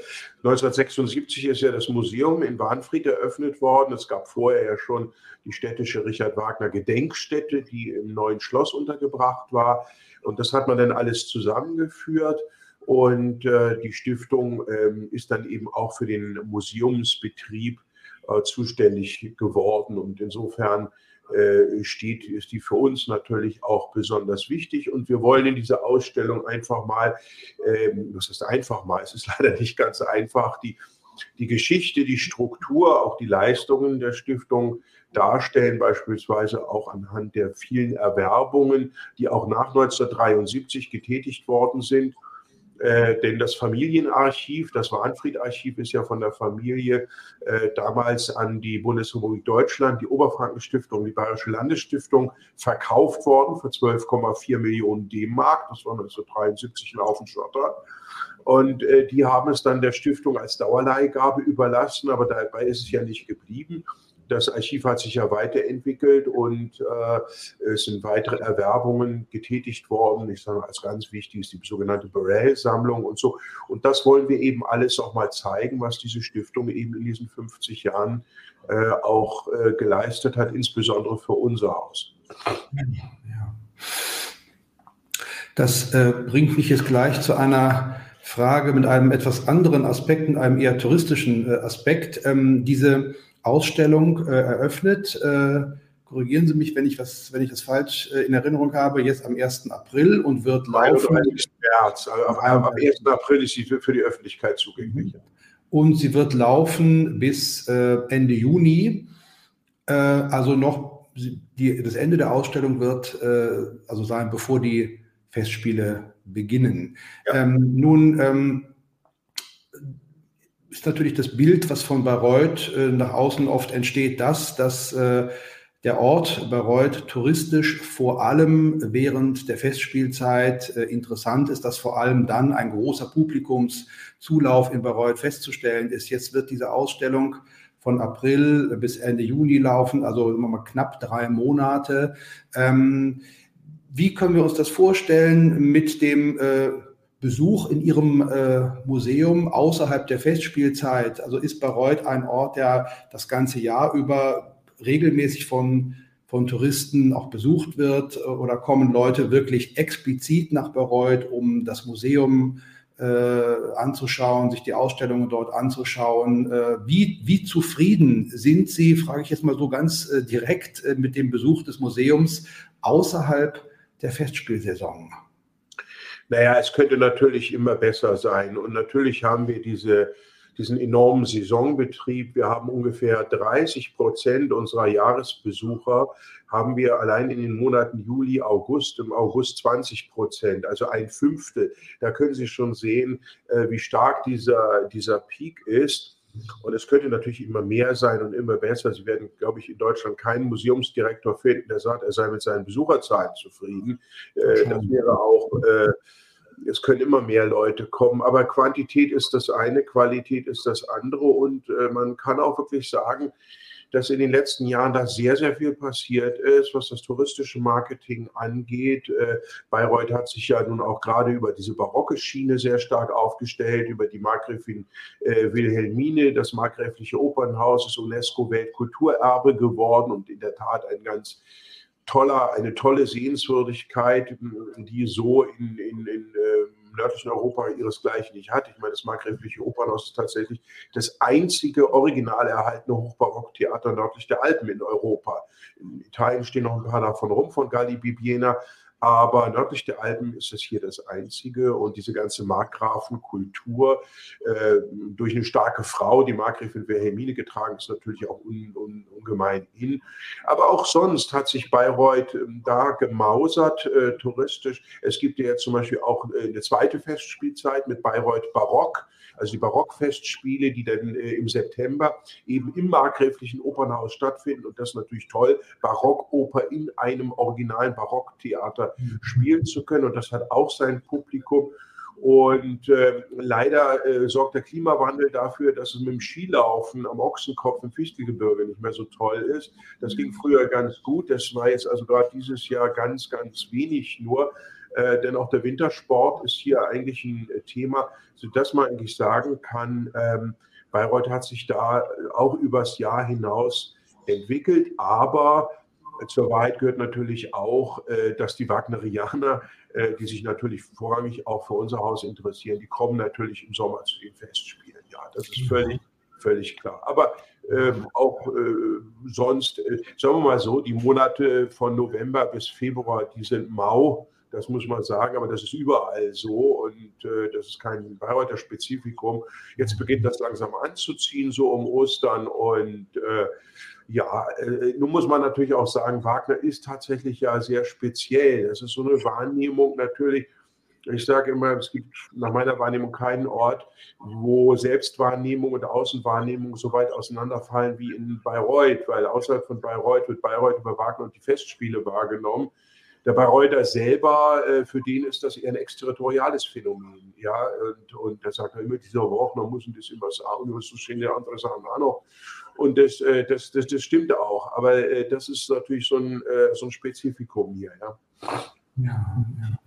1976 0.44 1.46
ist 1.46 1.62
ja 1.62 1.72
das 1.72 1.88
Museum 1.88 2.42
in 2.42 2.58
Warnfried 2.58 3.06
eröffnet 3.06 3.62
worden. 3.62 3.94
Es 3.94 4.06
gab 4.06 4.28
vorher 4.28 4.64
ja 4.64 4.76
schon 4.76 5.12
die 5.46 5.52
städtische 5.52 6.04
Richard 6.04 6.36
Wagner 6.36 6.68
Gedenkstätte, 6.68 7.62
die 7.62 7.90
im 7.90 8.12
neuen 8.12 8.40
Schloss 8.40 8.74
untergebracht 8.74 9.50
war. 9.52 9.86
Und 10.22 10.38
das 10.38 10.52
hat 10.52 10.69
man 10.69 10.78
dann 10.78 10.93
alles 10.93 11.28
zusammengeführt. 11.28 12.40
Und 12.87 13.44
äh, 13.44 13.78
die 13.81 13.93
Stiftung 13.93 14.64
ähm, 14.69 15.08
ist 15.12 15.31
dann 15.31 15.49
eben 15.49 15.69
auch 15.69 15.96
für 15.96 16.06
den 16.06 16.40
Museumsbetrieb 16.44 17.78
äh, 18.28 18.43
zuständig 18.43 19.34
geworden. 19.37 19.99
Und 19.99 20.20
insofern 20.20 20.88
äh, 21.34 21.84
steht, 21.84 22.25
ist 22.25 22.50
die 22.50 22.61
für 22.61 22.75
uns 22.75 23.06
natürlich 23.06 23.62
auch 23.62 23.93
besonders 23.93 24.50
wichtig. 24.50 24.90
Und 24.93 25.08
wir 25.08 25.22
wollen 25.22 25.46
in 25.46 25.55
dieser 25.55 25.84
Ausstellung 25.84 26.46
einfach 26.46 26.87
mal, 26.87 27.17
ähm, 27.64 28.12
das 28.14 28.31
ist 28.31 28.43
einfach 28.43 28.84
mal, 28.84 29.02
es 29.02 29.14
ist 29.14 29.28
leider 29.38 29.58
nicht 29.58 29.76
ganz 29.76 30.00
einfach, 30.00 30.58
die, 30.61 30.76
die 31.38 31.46
Geschichte, 31.46 32.05
die 32.05 32.19
Struktur, 32.19 33.05
auch 33.05 33.17
die 33.17 33.26
Leistungen 33.26 34.00
der 34.00 34.12
Stiftung 34.12 34.82
darstellen, 35.12 35.78
beispielsweise 35.78 36.69
auch 36.69 36.88
anhand 36.88 37.34
der 37.34 37.55
vielen 37.55 37.94
Erwerbungen, 37.94 38.94
die 39.19 39.28
auch 39.28 39.49
nach 39.49 39.69
1973 39.69 40.90
getätigt 40.90 41.49
worden 41.49 41.82
sind. 41.82 42.14
Äh, 42.81 43.21
denn 43.21 43.38
das 43.38 43.55
Familienarchiv, 43.55 44.73
das 44.73 44.91
Warnfried-Archiv, 44.91 45.77
ist 45.79 45.93
ja 45.93 46.03
von 46.03 46.21
der 46.21 46.32
Familie 46.32 47.09
äh, 47.41 47.69
damals 47.77 48.35
an 48.35 48.62
die 48.62 48.79
Bundesrepublik 48.79 49.44
Deutschland, 49.44 50.00
die 50.00 50.06
Oberfrankenstiftung, 50.06 51.05
die 51.05 51.12
Bayerische 51.12 51.50
Landesstiftung 51.50 52.32
verkauft 52.56 53.27
worden 53.27 53.61
für 53.61 53.69
12,4 53.69 54.59
Millionen 54.59 55.11
D-Mark. 55.11 55.69
Das 55.69 55.85
war 55.85 55.93
1973 55.93 56.94
ein 56.94 57.00
Haufen 57.00 57.27
Schotter. 57.27 57.77
Und 58.44 58.82
äh, 58.82 59.06
die 59.06 59.27
haben 59.27 59.50
es 59.50 59.62
dann 59.62 59.82
der 59.82 59.93
Stiftung 59.93 60.38
als 60.38 60.56
Dauerleihgabe 60.56 61.43
überlassen, 61.43 62.09
aber 62.09 62.25
dabei 62.25 62.65
ist 62.65 62.81
es 62.85 62.91
ja 62.91 63.03
nicht 63.03 63.27
geblieben. 63.29 63.85
Das 64.31 64.49
Archiv 64.49 64.85
hat 64.85 65.00
sich 65.00 65.15
ja 65.15 65.29
weiterentwickelt 65.31 66.29
und 66.29 66.81
äh, 66.81 67.65
es 67.73 67.85
sind 67.85 68.05
weitere 68.05 68.37
Erwerbungen 68.37 69.27
getätigt 69.31 69.91
worden. 69.91 70.31
Ich 70.31 70.43
sage 70.43 70.62
als 70.62 70.81
ganz 70.81 71.12
wichtig 71.12 71.41
ist 71.41 71.53
die 71.53 71.61
sogenannte 71.62 72.06
Burrell-Sammlung 72.06 73.05
und 73.05 73.19
so. 73.19 73.38
Und 73.67 73.85
das 73.85 74.06
wollen 74.06 74.29
wir 74.29 74.38
eben 74.38 74.65
alles 74.65 75.00
auch 75.00 75.15
mal 75.15 75.31
zeigen, 75.31 75.81
was 75.81 75.99
diese 75.99 76.23
Stiftung 76.23 76.69
eben 76.69 76.94
in 76.94 77.05
diesen 77.05 77.29
50 77.29 77.82
Jahren 77.82 78.25
äh, 78.69 78.91
auch 79.03 79.49
äh, 79.49 79.73
geleistet 79.73 80.37
hat, 80.37 80.55
insbesondere 80.55 81.19
für 81.19 81.32
unser 81.32 81.73
Haus. 81.73 82.15
Ja. 82.77 83.55
Das 85.56 85.93
äh, 85.93 86.12
bringt 86.29 86.56
mich 86.56 86.69
jetzt 86.69 86.87
gleich 86.87 87.21
zu 87.21 87.35
einer 87.35 87.97
Frage 88.23 88.73
mit 88.73 88.87
einem 88.87 89.11
etwas 89.11 89.49
anderen 89.49 89.85
Aspekt, 89.85 90.37
einem 90.37 90.61
eher 90.61 90.79
touristischen 90.79 91.50
äh, 91.50 91.55
Aspekt. 91.56 92.21
Ähm, 92.25 92.65
diese 92.65 93.17
Ausstellung 93.42 94.26
äh, 94.26 94.31
eröffnet. 94.31 95.20
Äh, 95.22 95.62
korrigieren 96.04 96.46
Sie 96.46 96.54
mich, 96.54 96.75
wenn 96.75 96.87
ich, 96.87 96.98
was, 96.98 97.32
wenn 97.32 97.42
ich 97.42 97.50
das 97.50 97.62
falsch 97.62 98.10
äh, 98.12 98.22
in 98.22 98.34
Erinnerung 98.34 98.75
habe, 98.75 99.02
jetzt 99.02 99.25
am 99.25 99.37
1. 99.37 99.70
April 99.70 100.20
und 100.20 100.44
wird 100.44 100.66
laufen. 100.69 101.14
März, 101.14 102.08
also 102.08 102.26
am, 102.26 102.64
am 102.64 102.75
1. 102.75 103.06
April 103.06 103.42
ist 103.44 103.54
sie 103.54 103.64
für, 103.64 103.81
für 103.81 103.92
die 103.92 104.02
Öffentlichkeit 104.02 104.58
zugänglich. 104.58 105.14
Mhm. 105.14 105.20
Und 105.70 105.94
sie 105.96 106.12
wird 106.14 106.34
laufen 106.34 107.20
bis 107.20 107.69
äh, 107.69 107.98
Ende 108.08 108.34
Juni. 108.34 109.08
Äh, 109.86 109.93
also 109.93 110.56
noch 110.56 111.08
die, 111.15 111.82
das 111.82 111.94
Ende 111.94 112.17
der 112.17 112.32
Ausstellung 112.32 112.81
wird 112.81 113.20
äh, 113.22 113.67
also 113.86 114.05
sein, 114.05 114.31
bevor 114.31 114.60
die 114.60 115.00
Festspiele 115.31 116.15
beginnen. 116.24 116.96
Ja. 117.26 117.43
Ähm, 117.43 117.76
nun 117.76 118.19
ähm, 118.20 118.67
ist 120.70 120.86
natürlich 120.86 121.15
das 121.15 121.36
Bild, 121.36 121.69
was 121.69 121.82
von 121.82 122.05
Bayreuth 122.05 122.72
äh, 122.77 122.89
nach 122.89 123.12
außen 123.12 123.48
oft 123.48 123.72
entsteht, 123.72 124.20
das, 124.20 124.56
dass 124.56 124.93
äh, 124.93 125.29
der 125.82 125.98
Ort 125.98 126.50
Bayreuth 126.50 127.08
touristisch 127.08 127.81
vor 127.81 128.22
allem 128.22 128.93
während 128.93 129.48
der 129.48 129.56
Festspielzeit 129.56 130.77
äh, 130.77 130.82
interessant 130.84 131.48
ist, 131.48 131.65
dass 131.65 131.79
vor 131.79 131.98
allem 131.98 132.27
dann 132.27 132.53
ein 132.53 132.70
großer 132.70 133.06
Publikumszulauf 133.06 134.72
in 134.72 134.82
Bayreuth 134.82 135.19
festzustellen 135.19 135.91
ist. 135.91 136.10
Jetzt 136.10 136.34
wird 136.34 136.50
diese 136.50 136.70
Ausstellung 136.70 137.36
von 137.79 138.00
April 138.00 138.77
bis 138.77 138.98
Ende 138.98 139.22
Juni 139.22 139.58
laufen, 139.58 140.05
also 140.05 140.29
mal 140.29 140.65
knapp 140.65 141.00
drei 141.00 141.31
Monate. 141.31 142.15
Ähm, 142.55 143.22
wie 143.93 144.15
können 144.15 144.34
wir 144.34 144.44
uns 144.44 144.55
das 144.55 144.69
vorstellen 144.69 145.72
mit 145.72 146.03
dem 146.03 146.39
äh, 146.39 146.69
Besuch 147.20 147.70
in 147.70 147.82
Ihrem 147.82 148.27
äh, 148.29 148.70
Museum 148.86 149.48
außerhalb 149.48 150.06
der 150.06 150.19
Festspielzeit? 150.19 151.20
Also 151.20 151.36
ist 151.36 151.60
Bayreuth 151.60 152.06
ein 152.06 152.27
Ort, 152.27 152.56
der 152.56 152.89
das 153.12 153.29
ganze 153.29 153.60
Jahr 153.60 153.93
über 153.93 154.56
regelmäßig 154.84 155.44
von, 155.44 155.96
von 156.24 156.46
Touristen 156.46 157.12
auch 157.12 157.29
besucht 157.29 157.77
wird? 157.77 158.24
Oder 158.27 158.56
kommen 158.56 158.93
Leute 158.93 159.31
wirklich 159.31 159.77
explizit 159.77 160.50
nach 160.53 160.70
Bayreuth, 160.70 161.31
um 161.31 161.67
das 161.67 161.84
Museum 161.84 162.62
äh, 162.98 163.05
anzuschauen, 163.77 164.50
sich 164.50 164.62
die 164.62 164.72
Ausstellungen 164.72 165.29
dort 165.29 165.53
anzuschauen? 165.53 166.50
Äh, 166.50 166.86
wie, 166.86 167.20
wie 167.22 167.44
zufrieden 167.44 168.31
sind 168.31 168.70
Sie, 168.70 168.96
frage 168.96 169.20
ich 169.22 169.31
jetzt 169.31 169.44
mal 169.44 169.56
so 169.58 169.69
ganz 169.69 170.08
äh, 170.08 170.24
direkt, 170.24 170.84
äh, 170.84 170.94
mit 170.94 171.17
dem 171.17 171.31
Besuch 171.31 171.65
des 171.65 171.81
Museums 171.81 172.46
außerhalb 172.81 173.60
der 174.00 174.10
Festspielsaison? 174.10 175.10
Naja, 176.31 176.60
es 176.60 176.72
könnte 176.72 176.96
natürlich 176.96 177.53
immer 177.53 177.75
besser 177.75 178.17
sein. 178.17 178.56
Und 178.56 178.72
natürlich 178.72 179.25
haben 179.25 179.49
wir 179.49 179.60
diese, 179.60 180.15
diesen 180.56 180.79
enormen 180.79 181.27
Saisonbetrieb. 181.27 182.37
Wir 182.37 182.46
haben 182.46 182.69
ungefähr 182.69 183.25
30 183.25 183.96
Prozent 183.96 184.53
unserer 184.53 184.87
Jahresbesucher, 184.87 186.06
haben 186.46 186.77
wir 186.77 187.01
allein 187.01 187.31
in 187.31 187.43
den 187.43 187.56
Monaten 187.56 187.99
Juli, 187.99 188.41
August, 188.41 189.01
im 189.01 189.13
August 189.13 189.58
20 189.58 190.13
Prozent, 190.13 190.67
also 190.67 190.89
ein 190.89 191.08
Fünftel. 191.08 191.75
Da 191.99 192.13
können 192.13 192.34
Sie 192.34 192.46
schon 192.46 192.75
sehen, 192.75 193.25
äh, 193.49 193.69
wie 193.69 193.81
stark 193.81 194.22
dieser, 194.22 194.89
dieser 194.89 195.19
Peak 195.19 195.67
ist. 195.67 196.19
Und 196.63 196.75
es 196.75 196.87
könnte 196.87 197.08
natürlich 197.08 197.43
immer 197.43 197.63
mehr 197.63 197.94
sein 197.94 198.22
und 198.22 198.34
immer 198.34 198.56
besser. 198.56 198.93
Sie 198.94 199.05
werden, 199.06 199.31
glaube 199.39 199.58
ich, 199.58 199.69
in 199.69 199.79
Deutschland 199.79 200.19
keinen 200.19 200.44
Museumsdirektor 200.44 201.37
finden, 201.39 201.69
der 201.69 201.81
sagt, 201.81 202.05
er 202.05 202.13
sei 202.13 202.29
mit 202.29 202.43
seinen 202.43 202.65
Besucherzahlen 202.65 203.34
zufrieden. 203.34 204.01
Äh, 204.34 204.69
das 204.69 204.89
wäre 204.89 205.19
auch, 205.19 205.51
äh, 205.67 205.89
es 206.67 206.82
können 206.82 207.01
immer 207.01 207.22
mehr 207.22 207.46
Leute 207.46 207.87
kommen, 207.87 208.22
aber 208.22 208.44
Quantität 208.44 209.13
ist 209.13 209.32
das 209.32 209.49
eine, 209.51 209.82
Qualität 209.82 210.46
ist 210.46 210.67
das 210.67 210.89
andere. 210.89 211.25
Und 211.25 211.69
äh, 211.69 211.89
man 211.91 212.17
kann 212.17 212.39
auch 212.39 212.58
wirklich 212.58 212.89
sagen, 212.89 213.32
dass 213.93 214.11
in 214.11 214.19
den 214.19 214.31
letzten 214.31 214.67
Jahren 214.67 214.93
da 214.93 215.06
sehr, 215.06 215.37
sehr 215.37 215.56
viel 215.56 215.75
passiert 215.75 216.39
ist, 216.39 216.75
was 216.75 216.89
das 216.89 217.03
touristische 217.03 217.61
Marketing 217.61 218.29
angeht. 218.35 219.09
Äh, 219.09 219.37
Bayreuth 219.70 220.13
hat 220.13 220.29
sich 220.29 220.49
ja 220.49 220.63
nun 220.63 220.81
auch 220.81 221.01
gerade 221.01 221.32
über 221.32 221.53
diese 221.53 221.75
barocke 221.75 222.17
Schiene 222.17 222.59
sehr 222.59 222.79
stark 222.79 223.11
aufgestellt, 223.11 223.89
über 223.89 224.06
die 224.06 224.19
Markgräfin 224.19 224.87
äh, 225.20 225.53
Wilhelmine. 225.53 226.32
Das 226.32 226.53
markgräfliche 226.53 227.20
Opernhaus 227.20 227.87
ist 227.87 227.99
UNESCO-Weltkulturerbe 227.99 229.56
geworden 229.56 230.13
und 230.13 230.31
in 230.31 230.41
der 230.41 230.55
Tat 230.55 230.87
ein 230.89 231.03
ganz 231.03 231.43
toller, 232.06 232.55
eine 232.55 232.75
tolle 232.75 233.06
Sehenswürdigkeit, 233.06 234.37
die 234.77 235.06
so 235.06 235.44
in, 235.44 235.79
in, 235.79 236.06
in 236.06 236.35
ähm, 236.35 236.80
nördlichen 236.97 237.31
Europa 237.31 237.69
ihresgleichen 237.69 238.37
nicht 238.37 238.51
hat. 238.51 238.69
Ich 238.69 238.79
meine, 238.79 238.93
das 238.93 239.05
markgräfliche 239.05 239.63
Opernhaus 239.63 240.06
ist 240.06 240.17
tatsächlich 240.17 240.61
das 240.93 241.20
einzige 241.20 241.93
original 241.93 242.47
erhaltene 242.47 242.97
Hochbarocktheater 242.97 243.93
nördlich 243.93 244.27
der 244.27 244.43
Alpen 244.43 244.69
in 244.69 244.82
Europa. 244.82 245.43
In 245.81 246.01
Italien 246.01 246.44
stehen 246.44 246.65
noch 246.65 246.77
ein 246.77 246.85
paar 246.85 247.01
davon 247.01 247.31
rum, 247.31 247.51
von 247.51 247.69
Galli 247.69 247.97
Bibiena, 247.97 248.56
aber 249.00 249.48
nördlich 249.48 249.84
der 249.86 250.02
Alpen 250.02 250.34
ist 250.36 250.52
es 250.52 250.62
hier 250.62 250.80
das 250.80 251.06
einzige 251.06 251.74
und 251.74 251.96
diese 251.96 252.12
ganze 252.12 252.44
Markgrafenkultur 252.44 254.02
äh, 254.44 254.76
durch 254.90 255.34
eine 255.34 255.44
starke 255.44 255.84
Frau, 255.84 256.22
die 256.22 256.34
Markgräfin 256.34 256.86
Wilhelmine 256.86 257.32
getragen, 257.32 257.76
ist 257.78 257.88
natürlich 257.88 258.28
auch 258.28 258.40
un, 258.44 258.72
un, 258.76 259.06
ungemein 259.16 259.66
in. 259.74 260.02
Aber 260.44 260.69
auch 260.69 260.84
sonst 260.84 261.32
hat 261.32 261.48
sich 261.48 261.70
Bayreuth 261.70 262.34
äh, 262.34 262.40
da 262.64 262.90
gemausert, 262.90 263.86
äh, 263.86 264.19
touristisch. 264.19 264.82
Es 265.00 265.19
gibt 265.19 265.38
ja 265.38 265.46
jetzt 265.46 265.64
zum 265.64 265.72
Beispiel 265.72 266.00
auch 266.00 266.26
äh, 266.34 266.48
eine 266.48 266.60
zweite 266.60 267.00
Festspielzeit 267.00 267.88
mit 267.88 268.02
Bayreuth 268.02 268.52
Barock 268.52 269.06
also 269.41 269.53
die 269.53 269.59
Barockfestspiele, 269.59 270.73
die 270.73 270.85
dann 270.85 271.15
äh, 271.17 271.35
im 271.35 271.49
September 271.49 272.17
eben 272.47 272.73
im 272.77 272.89
markgräflichen 272.89 273.61
Opernhaus 273.61 274.13
stattfinden 274.13 274.67
und 274.67 274.79
das 274.79 274.91
ist 274.91 274.94
natürlich 274.97 275.29
toll, 275.29 275.61
Barockoper 275.81 276.70
in 276.70 276.91
einem 276.97 277.32
originalen 277.32 277.94
Barocktheater 277.94 278.94
mhm. 278.99 279.19
spielen 279.23 279.65
zu 279.65 279.85
können 279.85 280.05
und 280.05 280.15
das 280.15 280.31
hat 280.31 280.51
auch 280.51 280.70
sein 280.70 281.03
Publikum. 281.03 281.73
Und 282.20 282.87
äh, 282.91 283.23
leider 283.31 284.05
äh, 284.05 284.29
sorgt 284.29 284.55
der 284.55 284.61
Klimawandel 284.61 285.31
dafür, 285.31 285.73
dass 285.73 285.94
es 285.94 286.01
mit 286.01 286.13
dem 286.13 286.20
Skilaufen 286.20 287.06
am 287.06 287.19
Ochsenkopf 287.19 287.82
im 287.82 287.93
Fichtelgebirge 287.93 288.67
nicht 288.67 288.81
mehr 288.81 288.93
so 288.93 289.05
toll 289.05 289.39
ist. 289.56 289.73
Das 290.03 290.15
ging 290.15 290.31
früher 290.35 290.67
ganz 290.67 291.03
gut. 291.03 291.31
Das 291.31 291.55
war 291.55 291.70
jetzt 291.70 291.87
also 291.87 292.05
gerade 292.05 292.29
dieses 292.35 292.69
Jahr 292.69 292.91
ganz, 292.91 293.31
ganz 293.31 293.69
wenig 293.70 294.20
nur. 294.20 294.53
Äh, 294.94 295.20
denn 295.20 295.37
auch 295.37 295.49
der 295.51 295.63
Wintersport 295.63 296.44
ist 296.44 296.55
hier 296.55 296.82
eigentlich 296.89 297.25
ein 297.25 297.49
äh, 297.51 297.61
Thema, 297.61 298.09
sodass 298.35 298.75
man 298.75 298.87
eigentlich 298.87 299.17
sagen 299.17 299.61
kann, 299.63 300.13
ähm, 300.15 300.55
Bayreuth 300.91 301.29
hat 301.29 301.44
sich 301.44 301.67
da 301.67 302.03
auch 302.35 302.55
übers 302.55 302.99
Jahr 302.99 303.25
hinaus 303.25 303.94
entwickelt, 304.27 304.89
aber 304.99 305.70
zur 306.29 306.51
Wahrheit 306.51 306.79
gehört 306.79 306.99
natürlich 306.99 307.55
auch, 307.55 308.06
äh, 308.09 308.35
dass 308.35 308.56
die 308.56 308.69
Wagnerianer, 308.69 309.63
äh, 309.94 310.15
die 310.19 310.27
sich 310.27 310.43
natürlich 310.43 310.82
vorrangig 310.82 311.47
auch 311.47 311.67
für 311.67 311.75
unser 311.75 311.99
Haus 311.99 312.25
interessieren, 312.25 312.81
die 312.81 312.87
kommen 312.87 313.17
natürlich 313.17 313.67
im 313.67 313.75
Sommer 313.75 314.05
zu 314.05 314.20
den 314.20 314.35
Festspielen. 314.35 315.03
Ja, 315.11 315.20
das 315.35 315.49
ist 315.49 315.69
völlig, 315.69 316.01
völlig 316.39 316.79
klar. 316.79 317.03
Aber 317.06 317.32
ähm, 317.70 318.09
auch 318.15 318.47
äh, 318.49 319.03
sonst, 319.27 319.79
äh, 319.79 319.99
sagen 320.19 320.37
wir 320.37 320.41
mal 320.41 320.59
so, 320.59 320.81
die 320.81 320.94
Monate 320.94 321.70
von 321.70 321.97
November 321.97 322.47
bis 322.47 322.69
Februar, 322.69 323.29
die 323.35 323.44
sind 323.44 323.70
mau. 323.70 324.29
Das 324.50 324.69
muss 324.69 324.86
man 324.88 325.02
sagen, 325.02 325.36
aber 325.36 325.46
das 325.46 325.62
ist 325.62 325.74
überall 325.74 326.34
so 326.34 326.84
und 326.84 327.24
äh, 327.24 327.50
das 327.52 327.69
ist 327.69 327.80
kein 327.80 328.19
Bayreuther 328.19 328.56
Spezifikum. 328.56 329.44
Jetzt 329.76 329.96
beginnt 329.98 330.24
das 330.24 330.40
langsam 330.40 330.74
anzuziehen, 330.74 331.52
so 331.52 331.70
um 331.70 331.86
Ostern 331.86 332.48
und 332.48 333.06
äh, 333.16 333.46
ja, 334.08 334.48
äh, 334.58 334.94
nun 334.98 335.10
muss 335.10 335.28
man 335.28 335.40
natürlich 335.40 335.72
auch 335.72 335.86
sagen, 335.86 336.24
Wagner 336.24 336.56
ist 336.56 336.84
tatsächlich 336.84 337.40
ja 337.40 337.60
sehr 337.60 337.84
speziell. 337.84 338.69
Das 338.69 338.82
ist 338.82 338.92
so 338.92 339.02
eine 339.02 339.22
Wahrnehmung 339.22 339.96
natürlich. 339.96 340.48
Ich 341.04 341.24
sage 341.24 341.52
immer, 341.52 341.78
es 341.78 341.92
gibt 341.92 342.12
nach 342.32 342.52
meiner 342.52 342.78
Wahrnehmung 342.78 343.12
keinen 343.12 343.46
Ort, 343.46 343.86
wo 344.19 344.74
Selbstwahrnehmung 344.76 345.72
und 345.72 345.84
Außenwahrnehmung 345.84 346.76
so 346.76 346.92
weit 346.92 347.12
auseinanderfallen 347.12 347.98
wie 347.98 348.14
in 348.14 348.40
Bayreuth, 348.44 349.06
weil 349.06 349.26
außerhalb 349.26 349.64
von 349.64 349.80
Bayreuth 349.80 350.28
wird 350.28 350.42
Bayreuth 350.42 350.78
über 350.78 350.98
Wagner 350.98 351.26
und 351.26 351.36
die 351.36 351.40
Festspiele 351.40 352.04
wahrgenommen. 352.04 352.70
Der 353.24 353.32
Bayreuther 353.32 353.84
selber, 353.84 354.62
äh, 354.67 354.84
für 354.84 355.00
den 355.03 355.24
ist 355.24 355.43
das 355.43 355.56
eher 355.56 355.70
ein 355.70 355.77
exterritoriales 355.77 356.65
Phänomen. 356.65 357.34
Ja, 357.36 357.55
und, 357.82 358.15
und 358.15 358.44
der 358.44 358.53
sagt 358.53 358.77
immer, 358.77 358.96
dieser 358.96 359.22
Wagner 359.22 359.65
muss 359.65 359.84
das 359.94 360.10
immer 360.10 360.31
sagen, 360.31 360.72
was 360.72 360.86
so 360.86 360.96
schöne 360.96 361.31
andere 361.34 361.58
Sachen 361.58 361.84
auch 361.84 361.98
noch. 361.98 362.22
Und 362.77 362.96
das, 362.96 363.20
äh, 363.20 363.44
das, 363.44 363.70
das, 363.70 363.86
das 363.86 364.03
stimmt 364.03 364.32
auch. 364.32 364.72
Aber 364.77 364.94
äh, 364.94 365.29
das 365.29 365.48
ist 365.48 365.69
natürlich 365.69 366.08
so 366.08 366.17
ein, 366.17 366.43
so 366.72 366.86
ein 366.86 366.91
Spezifikum 366.91 367.74
hier. 367.74 367.93
Ja, 368.00 368.19
ja. 368.96 369.36
ja. 369.58 369.79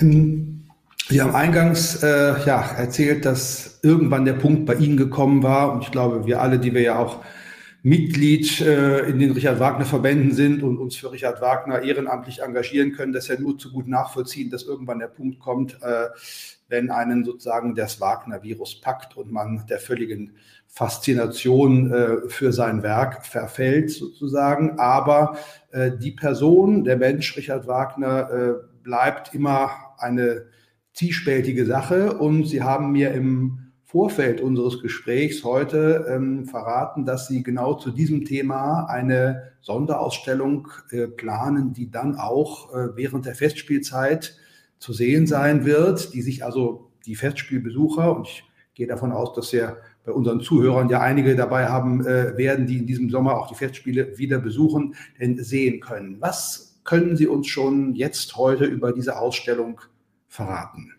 Ähm, 0.00 0.62
Sie 1.08 1.20
haben 1.20 1.34
eingangs 1.34 2.02
äh, 2.02 2.42
ja, 2.46 2.62
erzählt, 2.76 3.26
dass 3.26 3.80
irgendwann 3.82 4.24
der 4.24 4.32
Punkt 4.34 4.64
bei 4.64 4.74
Ihnen 4.74 4.96
gekommen 4.96 5.42
war. 5.42 5.72
Und 5.72 5.82
ich 5.82 5.90
glaube, 5.90 6.24
wir 6.26 6.40
alle, 6.40 6.58
die 6.58 6.72
wir 6.72 6.80
ja 6.80 6.98
auch 6.98 7.22
Mitglied 7.84 8.60
äh, 8.60 9.00
in 9.08 9.18
den 9.18 9.32
Richard 9.32 9.58
Wagner 9.58 9.84
Verbänden 9.84 10.32
sind 10.32 10.62
und 10.62 10.78
uns 10.78 10.94
für 10.94 11.10
Richard 11.10 11.40
Wagner 11.40 11.82
ehrenamtlich 11.82 12.40
engagieren 12.40 12.92
können, 12.92 13.12
das 13.12 13.26
ja 13.26 13.38
nur 13.38 13.58
zu 13.58 13.72
gut 13.72 13.88
nachvollziehen, 13.88 14.50
dass 14.50 14.62
irgendwann 14.62 15.00
der 15.00 15.08
Punkt 15.08 15.40
kommt, 15.40 15.82
äh, 15.82 16.06
wenn 16.68 16.90
einen 16.90 17.24
sozusagen 17.24 17.74
das 17.74 18.00
Wagner-Virus 18.00 18.80
packt 18.80 19.16
und 19.16 19.32
man 19.32 19.66
der 19.68 19.80
völligen 19.80 20.36
Faszination 20.68 21.92
äh, 21.92 22.28
für 22.28 22.52
sein 22.52 22.84
Werk 22.84 23.26
verfällt 23.26 23.90
sozusagen. 23.90 24.78
Aber 24.78 25.36
äh, 25.72 25.90
die 25.90 26.12
Person, 26.12 26.84
der 26.84 26.96
Mensch 26.96 27.36
Richard 27.36 27.66
Wagner, 27.66 28.30
äh, 28.30 28.52
bleibt 28.82 29.34
immer 29.34 29.70
eine 29.98 30.46
zwiespältige 30.94 31.66
Sache 31.66 32.12
und 32.16 32.46
Sie 32.46 32.62
haben 32.62 32.92
mir 32.92 33.12
im 33.12 33.61
Vorfeld 33.92 34.40
unseres 34.40 34.80
Gesprächs 34.80 35.44
heute 35.44 36.06
ähm, 36.08 36.46
verraten, 36.46 37.04
dass 37.04 37.28
Sie 37.28 37.42
genau 37.42 37.74
zu 37.74 37.90
diesem 37.90 38.24
Thema 38.24 38.86
eine 38.86 39.52
Sonderausstellung 39.60 40.68
äh, 40.90 41.08
planen, 41.08 41.74
die 41.74 41.90
dann 41.90 42.16
auch 42.16 42.74
äh, 42.74 42.96
während 42.96 43.26
der 43.26 43.34
Festspielzeit 43.34 44.38
zu 44.78 44.94
sehen 44.94 45.26
sein 45.26 45.66
wird, 45.66 46.14
die 46.14 46.22
sich 46.22 46.42
also 46.42 46.90
die 47.04 47.16
Festspielbesucher, 47.16 48.16
und 48.16 48.28
ich 48.28 48.44
gehe 48.72 48.86
davon 48.86 49.12
aus, 49.12 49.34
dass 49.34 49.52
wir 49.52 49.76
bei 50.06 50.12
unseren 50.12 50.40
Zuhörern 50.40 50.88
ja 50.88 51.02
einige 51.02 51.36
dabei 51.36 51.66
haben 51.66 52.00
äh, 52.06 52.34
werden, 52.38 52.66
die 52.66 52.78
in 52.78 52.86
diesem 52.86 53.10
Sommer 53.10 53.36
auch 53.36 53.48
die 53.48 53.56
Festspiele 53.56 54.16
wieder 54.16 54.38
besuchen, 54.38 54.94
denn 55.20 55.36
sehen 55.44 55.80
können. 55.80 56.16
Was 56.18 56.80
können 56.84 57.14
Sie 57.14 57.26
uns 57.26 57.46
schon 57.46 57.94
jetzt 57.94 58.36
heute 58.36 58.64
über 58.64 58.94
diese 58.94 59.18
Ausstellung 59.18 59.82
verraten? 60.28 60.94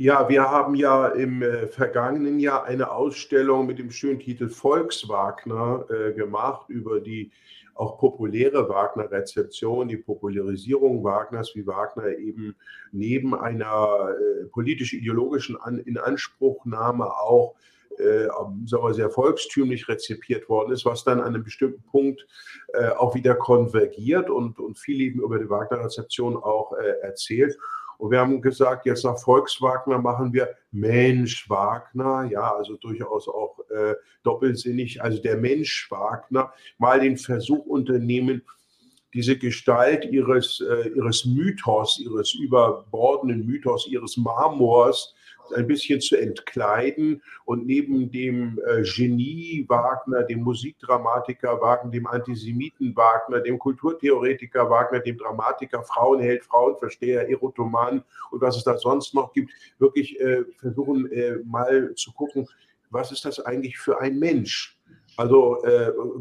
Ja, 0.00 0.30
wir 0.30 0.50
haben 0.50 0.76
ja 0.76 1.08
im 1.08 1.42
äh, 1.42 1.66
vergangenen 1.68 2.40
Jahr 2.40 2.64
eine 2.64 2.90
Ausstellung 2.90 3.66
mit 3.66 3.78
dem 3.78 3.90
schönen 3.90 4.18
Titel 4.18 4.48
Volkswagner 4.48 5.84
äh, 5.90 6.14
gemacht 6.14 6.70
über 6.70 7.00
die 7.00 7.30
auch 7.74 7.98
populäre 7.98 8.66
Wagner-Rezeption, 8.66 9.88
die 9.88 9.98
Popularisierung 9.98 11.04
Wagners, 11.04 11.54
wie 11.54 11.66
Wagner 11.66 12.16
eben 12.16 12.56
neben 12.92 13.34
einer 13.34 14.14
äh, 14.18 14.46
politisch-ideologischen 14.46 15.58
An 15.60 15.80
Inanspruchnahme 15.80 17.04
auch 17.04 17.56
äh, 17.98 18.26
sehr 18.64 19.10
volkstümlich 19.10 19.86
rezipiert 19.86 20.48
worden 20.48 20.72
ist, 20.72 20.86
was 20.86 21.04
dann 21.04 21.20
an 21.20 21.34
einem 21.34 21.44
bestimmten 21.44 21.82
Punkt 21.82 22.26
äh, 22.72 22.88
auch 22.88 23.14
wieder 23.14 23.34
konvergiert 23.34 24.30
und, 24.30 24.60
und 24.60 24.78
viel 24.78 25.02
eben 25.02 25.20
über 25.20 25.38
die 25.38 25.50
Wagner-Rezeption 25.50 26.38
auch 26.38 26.72
äh, 26.72 27.02
erzählt. 27.02 27.58
Und 28.00 28.10
wir 28.10 28.18
haben 28.18 28.40
gesagt, 28.40 28.86
jetzt 28.86 29.04
nach 29.04 29.18
Volkswagner 29.18 29.98
machen 29.98 30.32
wir 30.32 30.48
Mensch 30.72 31.50
Wagner, 31.50 32.24
ja, 32.30 32.56
also 32.56 32.76
durchaus 32.76 33.28
auch 33.28 33.58
äh, 33.68 33.94
doppelsinnig, 34.22 35.02
also 35.02 35.20
der 35.20 35.36
Mensch 35.36 35.90
Wagner, 35.90 36.50
mal 36.78 37.00
den 37.00 37.18
Versuch 37.18 37.66
unternehmen, 37.66 38.42
diese 39.12 39.36
Gestalt 39.36 40.06
ihres, 40.06 40.62
äh, 40.66 40.88
ihres 40.88 41.26
Mythos, 41.26 42.00
ihres 42.00 42.32
überbordenden 42.34 43.44
Mythos, 43.44 43.86
ihres 43.86 44.16
Marmors 44.16 45.14
ein 45.54 45.66
bisschen 45.66 46.00
zu 46.00 46.16
entkleiden 46.16 47.22
und 47.44 47.66
neben 47.66 48.10
dem 48.10 48.60
äh, 48.66 48.82
Genie 48.82 49.64
Wagner, 49.68 50.22
dem 50.24 50.42
Musikdramatiker 50.42 51.60
Wagner, 51.60 51.90
dem 51.90 52.06
Antisemiten 52.06 52.94
Wagner, 52.96 53.40
dem 53.40 53.58
Kulturtheoretiker 53.58 54.68
Wagner, 54.68 55.00
dem 55.00 55.18
Dramatiker, 55.18 55.82
Frauenheld, 55.82 56.44
Frauenversteher, 56.44 57.28
Erotoman 57.28 58.02
und 58.30 58.40
was 58.40 58.56
es 58.56 58.64
da 58.64 58.76
sonst 58.76 59.14
noch 59.14 59.32
gibt, 59.32 59.52
wirklich 59.78 60.20
äh, 60.20 60.44
versuchen 60.58 61.10
äh, 61.12 61.36
mal 61.44 61.94
zu 61.94 62.12
gucken, 62.12 62.48
was 62.90 63.12
ist 63.12 63.24
das 63.24 63.38
eigentlich 63.40 63.78
für 63.78 64.00
ein 64.00 64.18
Mensch? 64.18 64.76
Also 65.16 65.58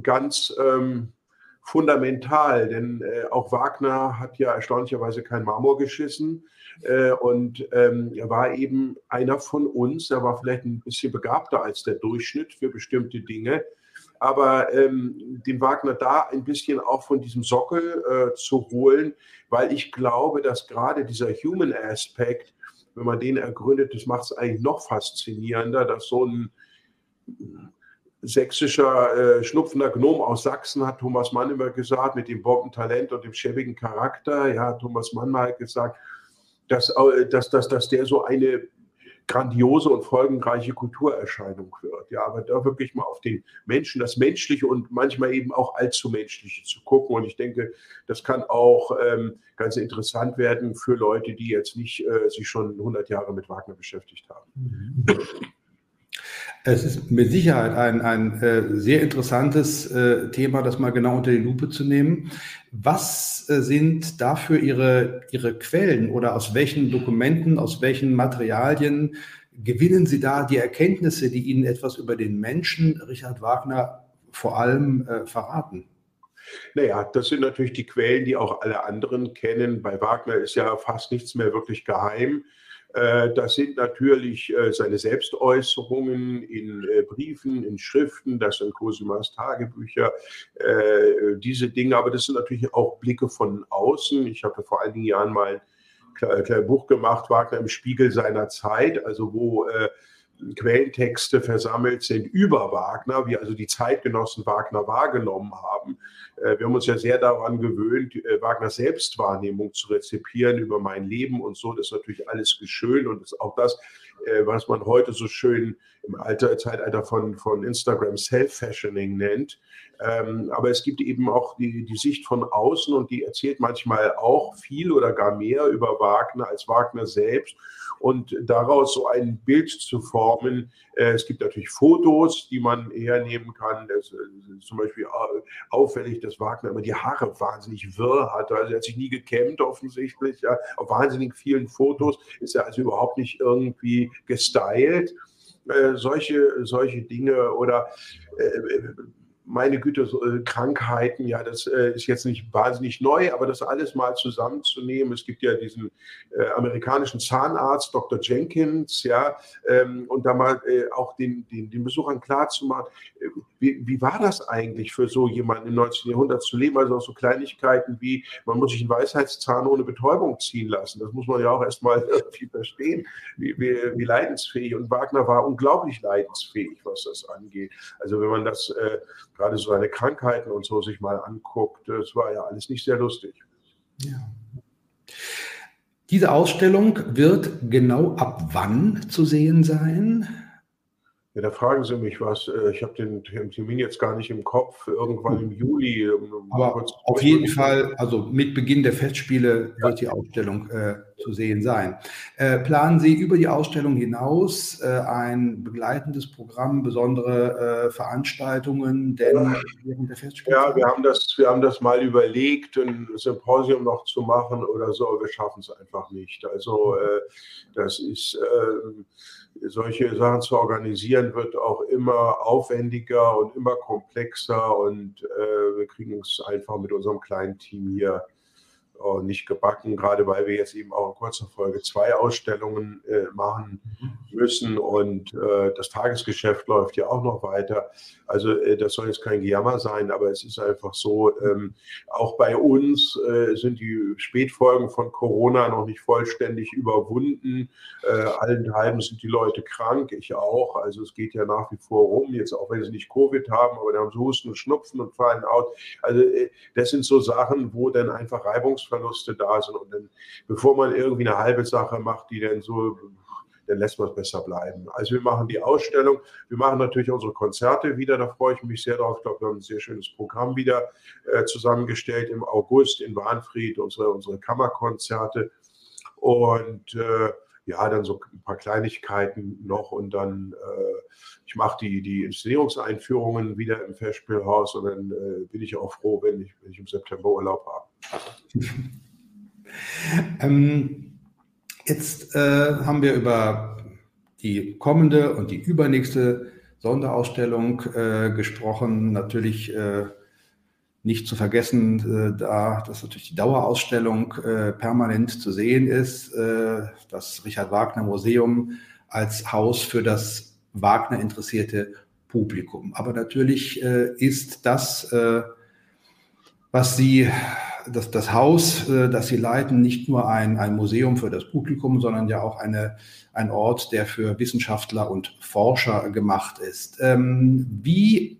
ganz 0.03 0.53
ähm, 0.59 1.13
fundamental, 1.61 2.67
denn 2.67 3.03
auch 3.31 3.51
Wagner 3.51 4.19
hat 4.19 4.37
ja 4.39 4.53
erstaunlicherweise 4.53 5.23
kein 5.23 5.43
Marmor 5.43 5.77
geschissen 5.77 6.43
äh, 6.83 7.11
und 7.11 7.67
ähm, 7.71 8.11
er 8.15 8.29
war 8.29 8.53
eben 8.53 8.95
einer 9.09 9.39
von 9.39 9.67
uns. 9.67 10.11
Er 10.11 10.23
war 10.23 10.37
vielleicht 10.39 10.65
ein 10.65 10.79
bisschen 10.79 11.11
begabter 11.11 11.63
als 11.63 11.83
der 11.83 11.95
Durchschnitt 11.95 12.53
für 12.53 12.69
bestimmte 12.69 13.21
Dinge. 13.21 13.63
Aber 14.19 14.73
ähm, 14.73 15.41
den 15.45 15.59
Wagner 15.59 15.93
da 15.93 16.27
ein 16.31 16.43
bisschen 16.43 16.79
auch 16.79 17.03
von 17.03 17.21
diesem 17.21 17.43
Sockel 17.43 18.03
äh, 18.09 18.33
zu 18.35 18.67
holen, 18.71 19.13
weil 19.49 19.73
ich 19.73 19.91
glaube, 19.91 20.41
dass 20.41 20.67
gerade 20.67 21.05
dieser 21.05 21.29
Human 21.29 21.73
Aspekt, 21.73 22.53
wenn 22.95 23.05
man 23.05 23.19
den 23.19 23.37
ergründet, 23.37 23.93
das 23.93 24.05
macht 24.05 24.23
es 24.23 24.37
eigentlich 24.37 24.61
noch 24.61 24.85
faszinierender, 24.87 25.85
dass 25.85 26.07
so 26.07 26.25
ein 26.25 26.51
sächsischer 28.21 29.39
äh, 29.39 29.43
schnupfender 29.43 29.89
Gnom 29.89 30.21
aus 30.21 30.43
Sachsen, 30.43 30.85
hat 30.85 30.99
Thomas 30.99 31.31
Mann 31.31 31.51
immer 31.51 31.69
gesagt, 31.69 32.15
mit 32.15 32.27
dem 32.27 32.41
Bombentalent 32.41 33.11
und 33.13 33.23
dem 33.23 33.33
schäbigen 33.33 33.75
Charakter. 33.75 34.53
Ja, 34.53 34.73
Thomas 34.73 35.13
Mann 35.13 35.29
mal 35.29 35.53
gesagt, 35.53 35.97
dass, 36.69 36.93
dass, 37.29 37.49
dass, 37.49 37.67
dass 37.67 37.89
der 37.89 38.05
so 38.05 38.23
eine 38.23 38.67
grandiose 39.29 39.89
und 39.89 40.03
folgenreiche 40.03 40.73
Kulturerscheinung 40.73 41.71
wird. 41.83 42.09
Ja, 42.09 42.25
aber 42.25 42.41
da 42.41 42.65
wirklich 42.65 42.95
mal 42.95 43.03
auf 43.03 43.21
den 43.21 43.43
Menschen, 43.65 43.99
das 43.99 44.17
Menschliche 44.17 44.65
und 44.65 44.91
manchmal 44.91 45.33
eben 45.33 45.53
auch 45.53 45.75
allzu 45.75 46.09
Menschliche 46.09 46.63
zu 46.63 46.81
gucken. 46.83 47.15
Und 47.15 47.25
ich 47.25 47.35
denke, 47.35 47.71
das 48.07 48.23
kann 48.23 48.43
auch 48.43 48.97
ähm, 48.99 49.39
ganz 49.55 49.77
interessant 49.77 50.39
werden 50.39 50.73
für 50.73 50.95
Leute, 50.95 51.35
die 51.35 51.49
jetzt 51.49 51.77
nicht 51.77 52.05
äh, 52.07 52.27
sich 52.29 52.47
schon 52.47 52.71
100 52.71 53.07
Jahre 53.09 53.31
mit 53.31 53.47
Wagner 53.49 53.75
beschäftigt 53.75 54.27
haben. 54.29 54.51
Mhm. 54.55 55.05
Es 56.65 56.83
ist 56.83 57.09
mit 57.09 57.31
Sicherheit 57.31 57.71
ein, 57.71 58.01
ein 58.01 58.41
äh, 58.41 58.75
sehr 58.75 59.01
interessantes 59.01 59.89
äh, 59.91 60.29
Thema, 60.31 60.61
das 60.61 60.77
mal 60.77 60.89
genau 60.89 61.17
unter 61.17 61.31
die 61.31 61.37
Lupe 61.37 61.69
zu 61.69 61.85
nehmen. 61.85 62.31
Was 62.71 63.49
äh, 63.49 63.61
sind 63.61 64.19
dafür 64.19 64.59
Ihre, 64.59 65.21
Ihre 65.31 65.57
Quellen 65.57 66.11
oder 66.11 66.35
aus 66.35 66.53
welchen 66.53 66.91
Dokumenten, 66.91 67.57
aus 67.57 67.81
welchen 67.81 68.13
Materialien 68.13 69.15
gewinnen 69.63 70.05
Sie 70.05 70.19
da 70.19 70.43
die 70.43 70.57
Erkenntnisse, 70.57 71.29
die 71.29 71.43
Ihnen 71.43 71.65
etwas 71.65 71.97
über 71.97 72.17
den 72.17 72.39
Menschen 72.39 73.01
Richard 73.01 73.41
Wagner 73.41 74.05
vor 74.31 74.59
allem 74.59 75.07
äh, 75.07 75.25
verraten? 75.25 75.87
Naja, 76.73 77.09
das 77.13 77.29
sind 77.29 77.41
natürlich 77.41 77.73
die 77.73 77.85
Quellen, 77.85 78.25
die 78.25 78.35
auch 78.35 78.61
alle 78.61 78.83
anderen 78.85 79.33
kennen. 79.33 79.81
Bei 79.81 79.99
Wagner 80.01 80.35
ist 80.35 80.55
ja 80.55 80.75
fast 80.77 81.11
nichts 81.11 81.35
mehr 81.35 81.53
wirklich 81.53 81.85
geheim. 81.85 82.43
Äh, 82.93 83.33
das 83.33 83.55
sind 83.55 83.77
natürlich 83.77 84.51
äh, 84.55 84.71
seine 84.73 84.97
Selbstäußerungen 84.97 86.43
in 86.43 86.87
äh, 86.89 87.03
Briefen, 87.03 87.63
in 87.63 87.77
Schriften, 87.77 88.39
das 88.39 88.57
sind 88.57 88.73
Cosimas 88.73 89.33
Tagebücher, 89.33 90.11
diese 91.37 91.69
Dinge, 91.69 91.95
aber 91.97 92.11
das 92.11 92.25
sind 92.25 92.35
natürlich 92.35 92.73
auch 92.73 92.99
Blicke 92.99 93.29
von 93.29 93.65
außen. 93.69 94.27
Ich 94.27 94.43
habe 94.43 94.63
vor 94.63 94.81
einigen 94.81 95.03
Jahren 95.03 95.31
mal 95.31 95.61
ein 96.21 96.43
kleines 96.43 96.67
Buch 96.67 96.87
gemacht, 96.87 97.29
Wagner 97.29 97.59
im 97.59 97.67
Spiegel 97.67 98.11
seiner 98.11 98.49
Zeit, 98.49 99.05
also 99.05 99.33
wo 99.33 99.67
Quellentexte 100.55 101.41
versammelt 101.41 102.03
sind 102.03 102.27
über 102.27 102.71
Wagner, 102.71 103.25
wie 103.27 103.37
also 103.37 103.53
die 103.53 103.67
Zeitgenossen 103.67 104.45
Wagner 104.45 104.87
wahrgenommen 104.87 105.53
haben. 105.53 105.97
Äh, 106.37 106.57
wir 106.57 106.65
haben 106.65 106.75
uns 106.75 106.85
ja 106.85 106.97
sehr 106.97 107.17
daran 107.17 107.59
gewöhnt, 107.59 108.15
äh, 108.15 108.41
Wagners 108.41 108.75
Selbstwahrnehmung 108.75 109.73
zu 109.73 109.87
rezipieren 109.87 110.57
über 110.57 110.79
mein 110.79 111.07
Leben 111.07 111.41
und 111.41 111.57
so. 111.57 111.73
Das 111.73 111.87
ist 111.87 111.93
natürlich 111.93 112.27
alles 112.29 112.59
schön 112.63 113.07
und 113.07 113.21
ist 113.21 113.39
auch 113.39 113.55
das, 113.55 113.79
äh, 114.25 114.45
was 114.45 114.67
man 114.67 114.85
heute 114.85 115.13
so 115.13 115.27
schön 115.27 115.75
im 116.03 116.15
Alter, 116.15 116.57
Zeitalter 116.57 117.03
von, 117.03 117.37
von 117.37 117.63
Instagram 117.63 118.17
Self-Fashioning 118.17 119.17
nennt. 119.17 119.59
Ähm, 120.01 120.49
aber 120.53 120.69
es 120.69 120.83
gibt 120.83 121.01
eben 121.01 121.29
auch 121.29 121.57
die, 121.57 121.83
die 121.83 121.97
Sicht 121.97 122.25
von 122.25 122.43
außen 122.43 122.93
und 122.93 123.11
die 123.11 123.23
erzählt 123.23 123.59
manchmal 123.59 124.15
auch 124.15 124.55
viel 124.55 124.91
oder 124.93 125.11
gar 125.11 125.35
mehr 125.35 125.65
über 125.65 125.99
Wagner 125.99 126.47
als 126.47 126.67
Wagner 126.69 127.05
selbst 127.05 127.55
und 127.99 128.35
daraus 128.43 128.93
so 128.93 129.07
ein 129.07 129.37
Bild 129.37 129.69
zu 129.69 130.01
formen. 130.01 130.71
Äh, 130.95 131.11
es 131.11 131.25
gibt 131.25 131.41
natürlich 131.41 131.69
Fotos, 131.69 132.47
die 132.49 132.59
man 132.59 132.91
hernehmen 132.91 133.53
kann. 133.53 133.87
Das 133.87 134.07
ist 134.07 134.13
äh, 134.13 134.59
zum 134.59 134.77
Beispiel 134.77 135.07
auffällig, 135.69 136.19
dass 136.19 136.39
Wagner 136.39 136.71
immer 136.71 136.81
die 136.81 136.93
Haare 136.93 137.39
wahnsinnig 137.39 137.97
wirr 137.97 138.31
hatte. 138.33 138.55
Also 138.55 138.71
er 138.71 138.77
hat 138.77 138.83
sich 138.83 138.97
nie 138.97 139.09
gekämmt 139.09 139.61
offensichtlich. 139.61 140.41
Ja. 140.41 140.57
Auf 140.77 140.89
wahnsinnig 140.89 141.35
vielen 141.35 141.67
Fotos 141.67 142.19
ist 142.39 142.55
er 142.55 142.65
also 142.65 142.81
überhaupt 142.81 143.17
nicht 143.17 143.39
irgendwie 143.39 144.11
gestylt. 144.25 145.13
Äh, 145.69 145.95
solche, 145.95 146.65
solche 146.65 147.01
Dinge 147.03 147.53
oder 147.53 147.87
äh, 148.37 148.79
meine 149.49 149.79
Güte, 149.79 150.05
so, 150.05 150.23
äh, 150.23 150.41
Krankheiten, 150.43 151.27
ja, 151.27 151.43
das 151.43 151.65
äh, 151.65 151.93
ist 151.95 152.05
jetzt 152.05 152.25
nicht 152.25 152.53
wahnsinnig 152.53 153.01
neu, 153.01 153.33
aber 153.33 153.47
das 153.47 153.63
alles 153.63 153.95
mal 153.95 154.13
zusammenzunehmen. 154.13 155.11
Es 155.11 155.25
gibt 155.25 155.41
ja 155.41 155.55
diesen 155.55 155.89
äh, 156.37 156.49
amerikanischen 156.55 157.19
Zahnarzt, 157.19 157.93
Dr. 157.93 158.19
Jenkins, 158.21 159.01
ja, 159.03 159.37
ähm, 159.67 160.05
und 160.07 160.23
da 160.25 160.35
mal 160.35 160.61
äh, 160.67 160.91
auch 160.91 161.15
den, 161.15 161.47
den, 161.51 161.69
den 161.71 161.83
Besuchern 161.83 162.21
klarzumachen, 162.21 162.85
äh, 163.19 163.25
wie, 163.59 163.85
wie 163.87 163.99
war 163.99 164.19
das 164.19 164.47
eigentlich 164.47 164.93
für 164.93 165.09
so 165.09 165.27
jemanden 165.27 165.67
im 165.67 165.75
19. 165.75 166.11
Jahrhundert 166.11 166.43
zu 166.43 166.55
leben? 166.55 166.77
Also 166.77 166.97
auch 166.97 167.01
so 167.01 167.13
Kleinigkeiten 167.13 167.97
wie, 167.99 168.23
man 168.45 168.59
muss 168.59 168.71
sich 168.71 168.81
einen 168.81 168.89
Weisheitszahn 168.89 169.65
ohne 169.65 169.83
Betäubung 169.83 170.39
ziehen 170.39 170.69
lassen. 170.69 170.99
Das 170.99 171.11
muss 171.11 171.27
man 171.27 171.41
ja 171.41 171.49
auch 171.49 171.63
erstmal 171.63 172.01
irgendwie 172.11 172.45
verstehen, 172.45 173.07
wie, 173.37 173.55
wie, 173.57 173.75
wie 173.95 174.05
leidensfähig. 174.05 174.75
Und 174.75 174.91
Wagner 174.91 175.27
war 175.27 175.45
unglaublich 175.45 176.01
leidensfähig, 176.01 176.79
was 176.83 177.03
das 177.03 177.27
angeht. 177.29 177.71
Also 177.99 178.21
wenn 178.21 178.29
man 178.29 178.45
das 178.45 178.69
äh, 178.69 178.99
gerade 179.39 179.57
so 179.57 179.71
seine 179.71 179.87
Krankheiten 179.87 180.51
und 180.51 180.65
so 180.65 180.81
sich 180.81 180.99
mal 180.99 181.17
anguckt, 181.23 181.87
das 181.87 182.13
war 182.13 182.33
ja 182.33 182.41
alles 182.41 182.69
nicht 182.69 182.83
sehr 182.83 182.97
lustig. 182.97 183.33
Ja. 183.99 184.17
Diese 186.09 186.31
Ausstellung 186.31 186.99
wird 187.15 187.49
genau 187.69 188.15
ab 188.17 188.49
wann 188.51 189.09
zu 189.09 189.23
sehen 189.23 189.63
sein? 189.63 190.27
Ja, 191.39 191.49
da 191.49 191.51
fragen 191.51 191.85
Sie 191.85 191.95
mich 191.95 192.19
was. 192.19 192.49
Äh, 192.49 192.71
ich 192.71 192.83
habe 192.83 192.93
den 192.95 193.23
Termin 193.23 193.79
jetzt 193.79 193.97
gar 193.97 194.15
nicht 194.17 194.29
im 194.29 194.43
Kopf. 194.43 194.87
Irgendwann 194.87 195.39
im 195.39 195.51
Juli. 195.51 196.03
Ähm, 196.03 196.51
Aber 196.51 196.85
auf 197.05 197.21
jeden 197.21 197.47
Fall, 197.47 197.95
also 197.95 198.23
mit 198.23 198.53
Beginn 198.53 198.83
der 198.83 198.91
Festspiele 198.91 199.73
ja. 199.77 199.87
wird 199.87 200.01
die 200.01 200.09
Ausstellung 200.09 200.69
äh, 200.69 200.95
zu 201.17 201.31
sehen 201.31 201.61
sein. 201.61 201.97
Äh, 202.35 202.59
planen 202.59 202.99
Sie 202.99 203.13
über 203.13 203.37
die 203.37 203.47
Ausstellung 203.47 203.95
hinaus 203.95 204.81
äh, 204.81 204.87
ein 204.87 205.63
begleitendes 205.63 206.29
Programm, 206.29 206.83
besondere 206.83 207.87
äh, 207.87 207.91
Veranstaltungen 207.91 209.15
denn 209.15 209.35
ja. 209.35 209.61
während 209.85 210.09
der 210.09 210.17
Festspiele? 210.17 210.57
Ja, 210.57 210.75
wir 210.75 210.85
haben, 210.87 211.03
das, 211.03 211.35
wir 211.37 211.47
haben 211.47 211.61
das 211.61 211.79
mal 211.79 212.01
überlegt, 212.01 212.77
ein 212.77 213.07
Symposium 213.15 213.85
noch 213.85 214.03
zu 214.03 214.23
machen 214.23 214.65
oder 214.65 214.91
so. 214.91 215.05
Wir 215.21 215.29
schaffen 215.29 215.61
es 215.61 215.69
einfach 215.69 216.11
nicht. 216.11 216.45
Also 216.45 216.95
äh, 216.95 217.21
das 217.73 217.99
ist 217.99 218.37
solche 219.67 220.15
Sachen 220.15 220.41
zu 220.41 220.57
organisieren, 220.57 221.28
wird 221.35 221.55
auch 221.57 221.81
immer 221.81 222.45
aufwendiger 222.45 223.37
und 223.37 223.55
immer 223.55 223.75
komplexer 223.75 224.77
und 224.77 225.23
äh, 225.37 225.77
wir 225.77 225.87
kriegen 225.87 226.19
es 226.19 226.41
einfach 226.45 226.77
mit 226.77 226.91
unserem 226.91 227.19
kleinen 227.19 227.57
Team 227.57 227.89
hier 227.89 228.23
nicht 229.23 229.45
gebacken, 229.45 229.95
gerade 229.95 230.27
weil 230.27 230.45
wir 230.45 230.55
jetzt 230.55 230.75
eben 230.75 230.91
auch 230.93 231.09
in 231.09 231.15
kurzer 231.15 231.47
Folge 231.47 231.81
zwei 231.81 232.13
Ausstellungen 232.13 233.01
äh, 233.07 233.25
machen 233.33 233.81
müssen 234.31 234.77
und 234.77 235.33
äh, 235.33 235.73
das 235.75 235.89
Tagesgeschäft 235.89 236.67
läuft 236.67 236.97
ja 236.97 237.07
auch 237.07 237.23
noch 237.23 237.43
weiter. 237.43 237.89
Also 238.27 238.51
äh, 238.51 238.77
das 238.77 238.93
soll 238.93 239.07
jetzt 239.07 239.23
kein 239.23 239.41
Gejammer 239.41 239.79
sein, 239.79 240.11
aber 240.11 240.29
es 240.29 240.43
ist 240.43 240.59
einfach 240.59 240.93
so, 240.93 241.39
ähm, 241.41 241.73
auch 242.07 242.37
bei 242.37 242.55
uns 242.55 243.19
äh, 243.27 243.55
sind 243.55 243.79
die 243.79 244.13
Spätfolgen 244.17 244.89
von 244.89 245.11
Corona 245.11 245.69
noch 245.69 245.85
nicht 245.85 245.99
vollständig 246.01 246.71
überwunden. 246.73 247.69
Äh, 248.03 248.11
allenthalben 248.11 249.01
sind 249.01 249.21
die 249.23 249.27
Leute 249.27 249.61
krank, 249.61 250.11
ich 250.11 250.33
auch. 250.33 250.75
Also 250.75 251.03
es 251.03 251.13
geht 251.13 251.33
ja 251.33 251.45
nach 251.45 251.71
wie 251.71 251.77
vor 251.77 252.05
rum, 252.05 252.33
jetzt 252.33 252.53
auch 252.53 252.69
wenn 252.69 252.83
sie 252.83 252.91
nicht 252.91 253.09
Covid 253.09 253.49
haben, 253.49 253.77
aber 253.79 253.93
dann 253.93 254.03
haben 254.03 254.11
sie 254.11 254.19
Husten 254.19 254.49
und 254.49 254.57
Schnupfen 254.57 254.99
und 255.01 255.15
fallen 255.15 255.43
aus. 255.43 255.65
Also 256.01 256.23
das 256.75 256.89
sind 256.91 257.03
so 257.03 257.19
Sachen, 257.19 257.73
wo 257.73 257.89
dann 257.89 258.09
einfach 258.09 258.45
Reibungs 258.45 258.88
Verluste 258.89 259.35
da 259.35 259.61
sind. 259.61 259.75
Und 259.75 259.93
dann, 259.93 260.09
bevor 260.47 260.75
man 260.75 260.95
irgendwie 260.95 261.27
eine 261.27 261.37
halbe 261.37 261.65
Sache 261.65 261.99
macht, 261.99 262.29
die 262.31 262.39
dann 262.39 262.61
so, 262.61 262.97
dann 263.67 263.77
lässt 263.77 263.99
man 263.99 264.09
es 264.09 264.15
besser 264.15 264.41
bleiben. 264.41 264.87
Also 264.93 265.15
wir 265.15 265.21
machen 265.21 265.47
die 265.47 265.61
Ausstellung, 265.61 266.19
wir 266.49 266.57
machen 266.57 266.79
natürlich 266.79 267.11
unsere 267.11 267.33
Konzerte 267.33 267.97
wieder, 267.97 268.17
da 268.17 268.27
freue 268.27 268.55
ich 268.55 268.63
mich 268.63 268.83
sehr 268.83 268.97
drauf. 268.97 269.17
Ich 269.17 269.23
glaube, 269.23 269.41
wir 269.41 269.47
haben 269.47 269.57
ein 269.57 269.61
sehr 269.61 269.79
schönes 269.79 270.09
Programm 270.15 270.55
wieder 270.55 270.89
äh, 271.31 271.45
zusammengestellt 271.45 272.29
im 272.29 272.43
August 272.43 272.99
in 273.01 273.15
Warnfried, 273.15 273.77
unsere, 273.77 274.09
unsere 274.09 274.39
Kammerkonzerte. 274.39 275.51
Und 276.15 276.95
äh, 276.95 277.31
ja, 277.69 277.87
dann 277.87 278.03
so 278.03 278.19
ein 278.33 278.41
paar 278.41 278.57
Kleinigkeiten 278.57 279.59
noch 279.63 279.91
und 279.91 280.11
dann, 280.11 280.53
äh, 280.53 281.15
ich 281.45 281.55
mache 281.55 281.77
die, 281.81 282.01
die 282.01 282.23
Inszenierungseinführungen 282.23 283.59
wieder 283.59 283.85
im 283.85 283.93
Festspielhaus 283.93 284.73
und 284.73 284.85
dann 284.85 285.11
äh, 285.11 285.45
bin 285.45 285.61
ich 285.61 285.75
auch 285.75 285.93
froh, 285.93 286.19
wenn 286.23 286.41
ich, 286.41 286.51
wenn 286.61 286.71
ich 286.71 286.79
im 286.79 286.87
September 286.87 287.29
Urlaub 287.29 287.67
habe. 287.67 287.78
ähm, 290.39 291.19
jetzt 291.85 292.35
äh, 292.35 292.75
haben 292.85 293.01
wir 293.01 293.13
über 293.13 293.77
die 294.41 294.77
kommende 294.77 295.35
und 295.35 295.51
die 295.51 295.61
übernächste 295.61 296.51
Sonderausstellung 296.79 297.81
äh, 297.93 298.31
gesprochen. 298.31 299.11
Natürlich 299.11 299.73
äh, 299.73 300.05
nicht 301.03 301.27
zu 301.27 301.35
vergessen, 301.35 301.99
äh, 301.99 302.37
da 302.37 302.83
dass 302.85 303.03
natürlich 303.03 303.29
die 303.29 303.35
Dauerausstellung 303.35 304.33
äh, 304.43 304.73
permanent 304.73 305.41
zu 305.41 305.51
sehen 305.51 305.87
ist, 305.87 306.33
äh, 306.33 306.83
das 307.09 307.43
Richard 307.45 307.71
Wagner 307.71 308.03
Museum 308.03 308.73
als 309.07 309.51
Haus 309.51 309.81
für 309.81 310.03
das 310.03 310.59
Wagner 310.73 311.19
interessierte 311.19 311.93
Publikum. 312.27 312.93
Aber 312.93 313.11
natürlich 313.13 313.81
äh, 313.81 314.13
ist 314.17 314.65
das, 314.65 315.11
was 316.71 316.95
Sie, 316.95 317.27
das, 317.87 318.11
das 318.11 318.33
Haus, 318.33 318.89
äh, 318.89 319.09
das 319.09 319.27
Sie 319.27 319.37
leiten, 319.37 319.81
nicht 319.81 320.09
nur 320.09 320.27
ein, 320.27 320.57
ein 320.57 320.75
Museum 320.75 321.17
für 321.17 321.29
das 321.29 321.49
Publikum, 321.49 322.01
sondern 322.01 322.27
ja 322.27 322.41
auch 322.41 322.57
eine, 322.57 322.97
ein 323.33 323.51
Ort, 323.51 323.91
der 323.91 324.05
für 324.05 324.37
Wissenschaftler 324.39 325.09
und 325.09 325.37
Forscher 325.39 326.09
gemacht 326.09 326.59
ist. 326.59 326.97
Ähm, 327.01 327.67
wie 327.81 328.39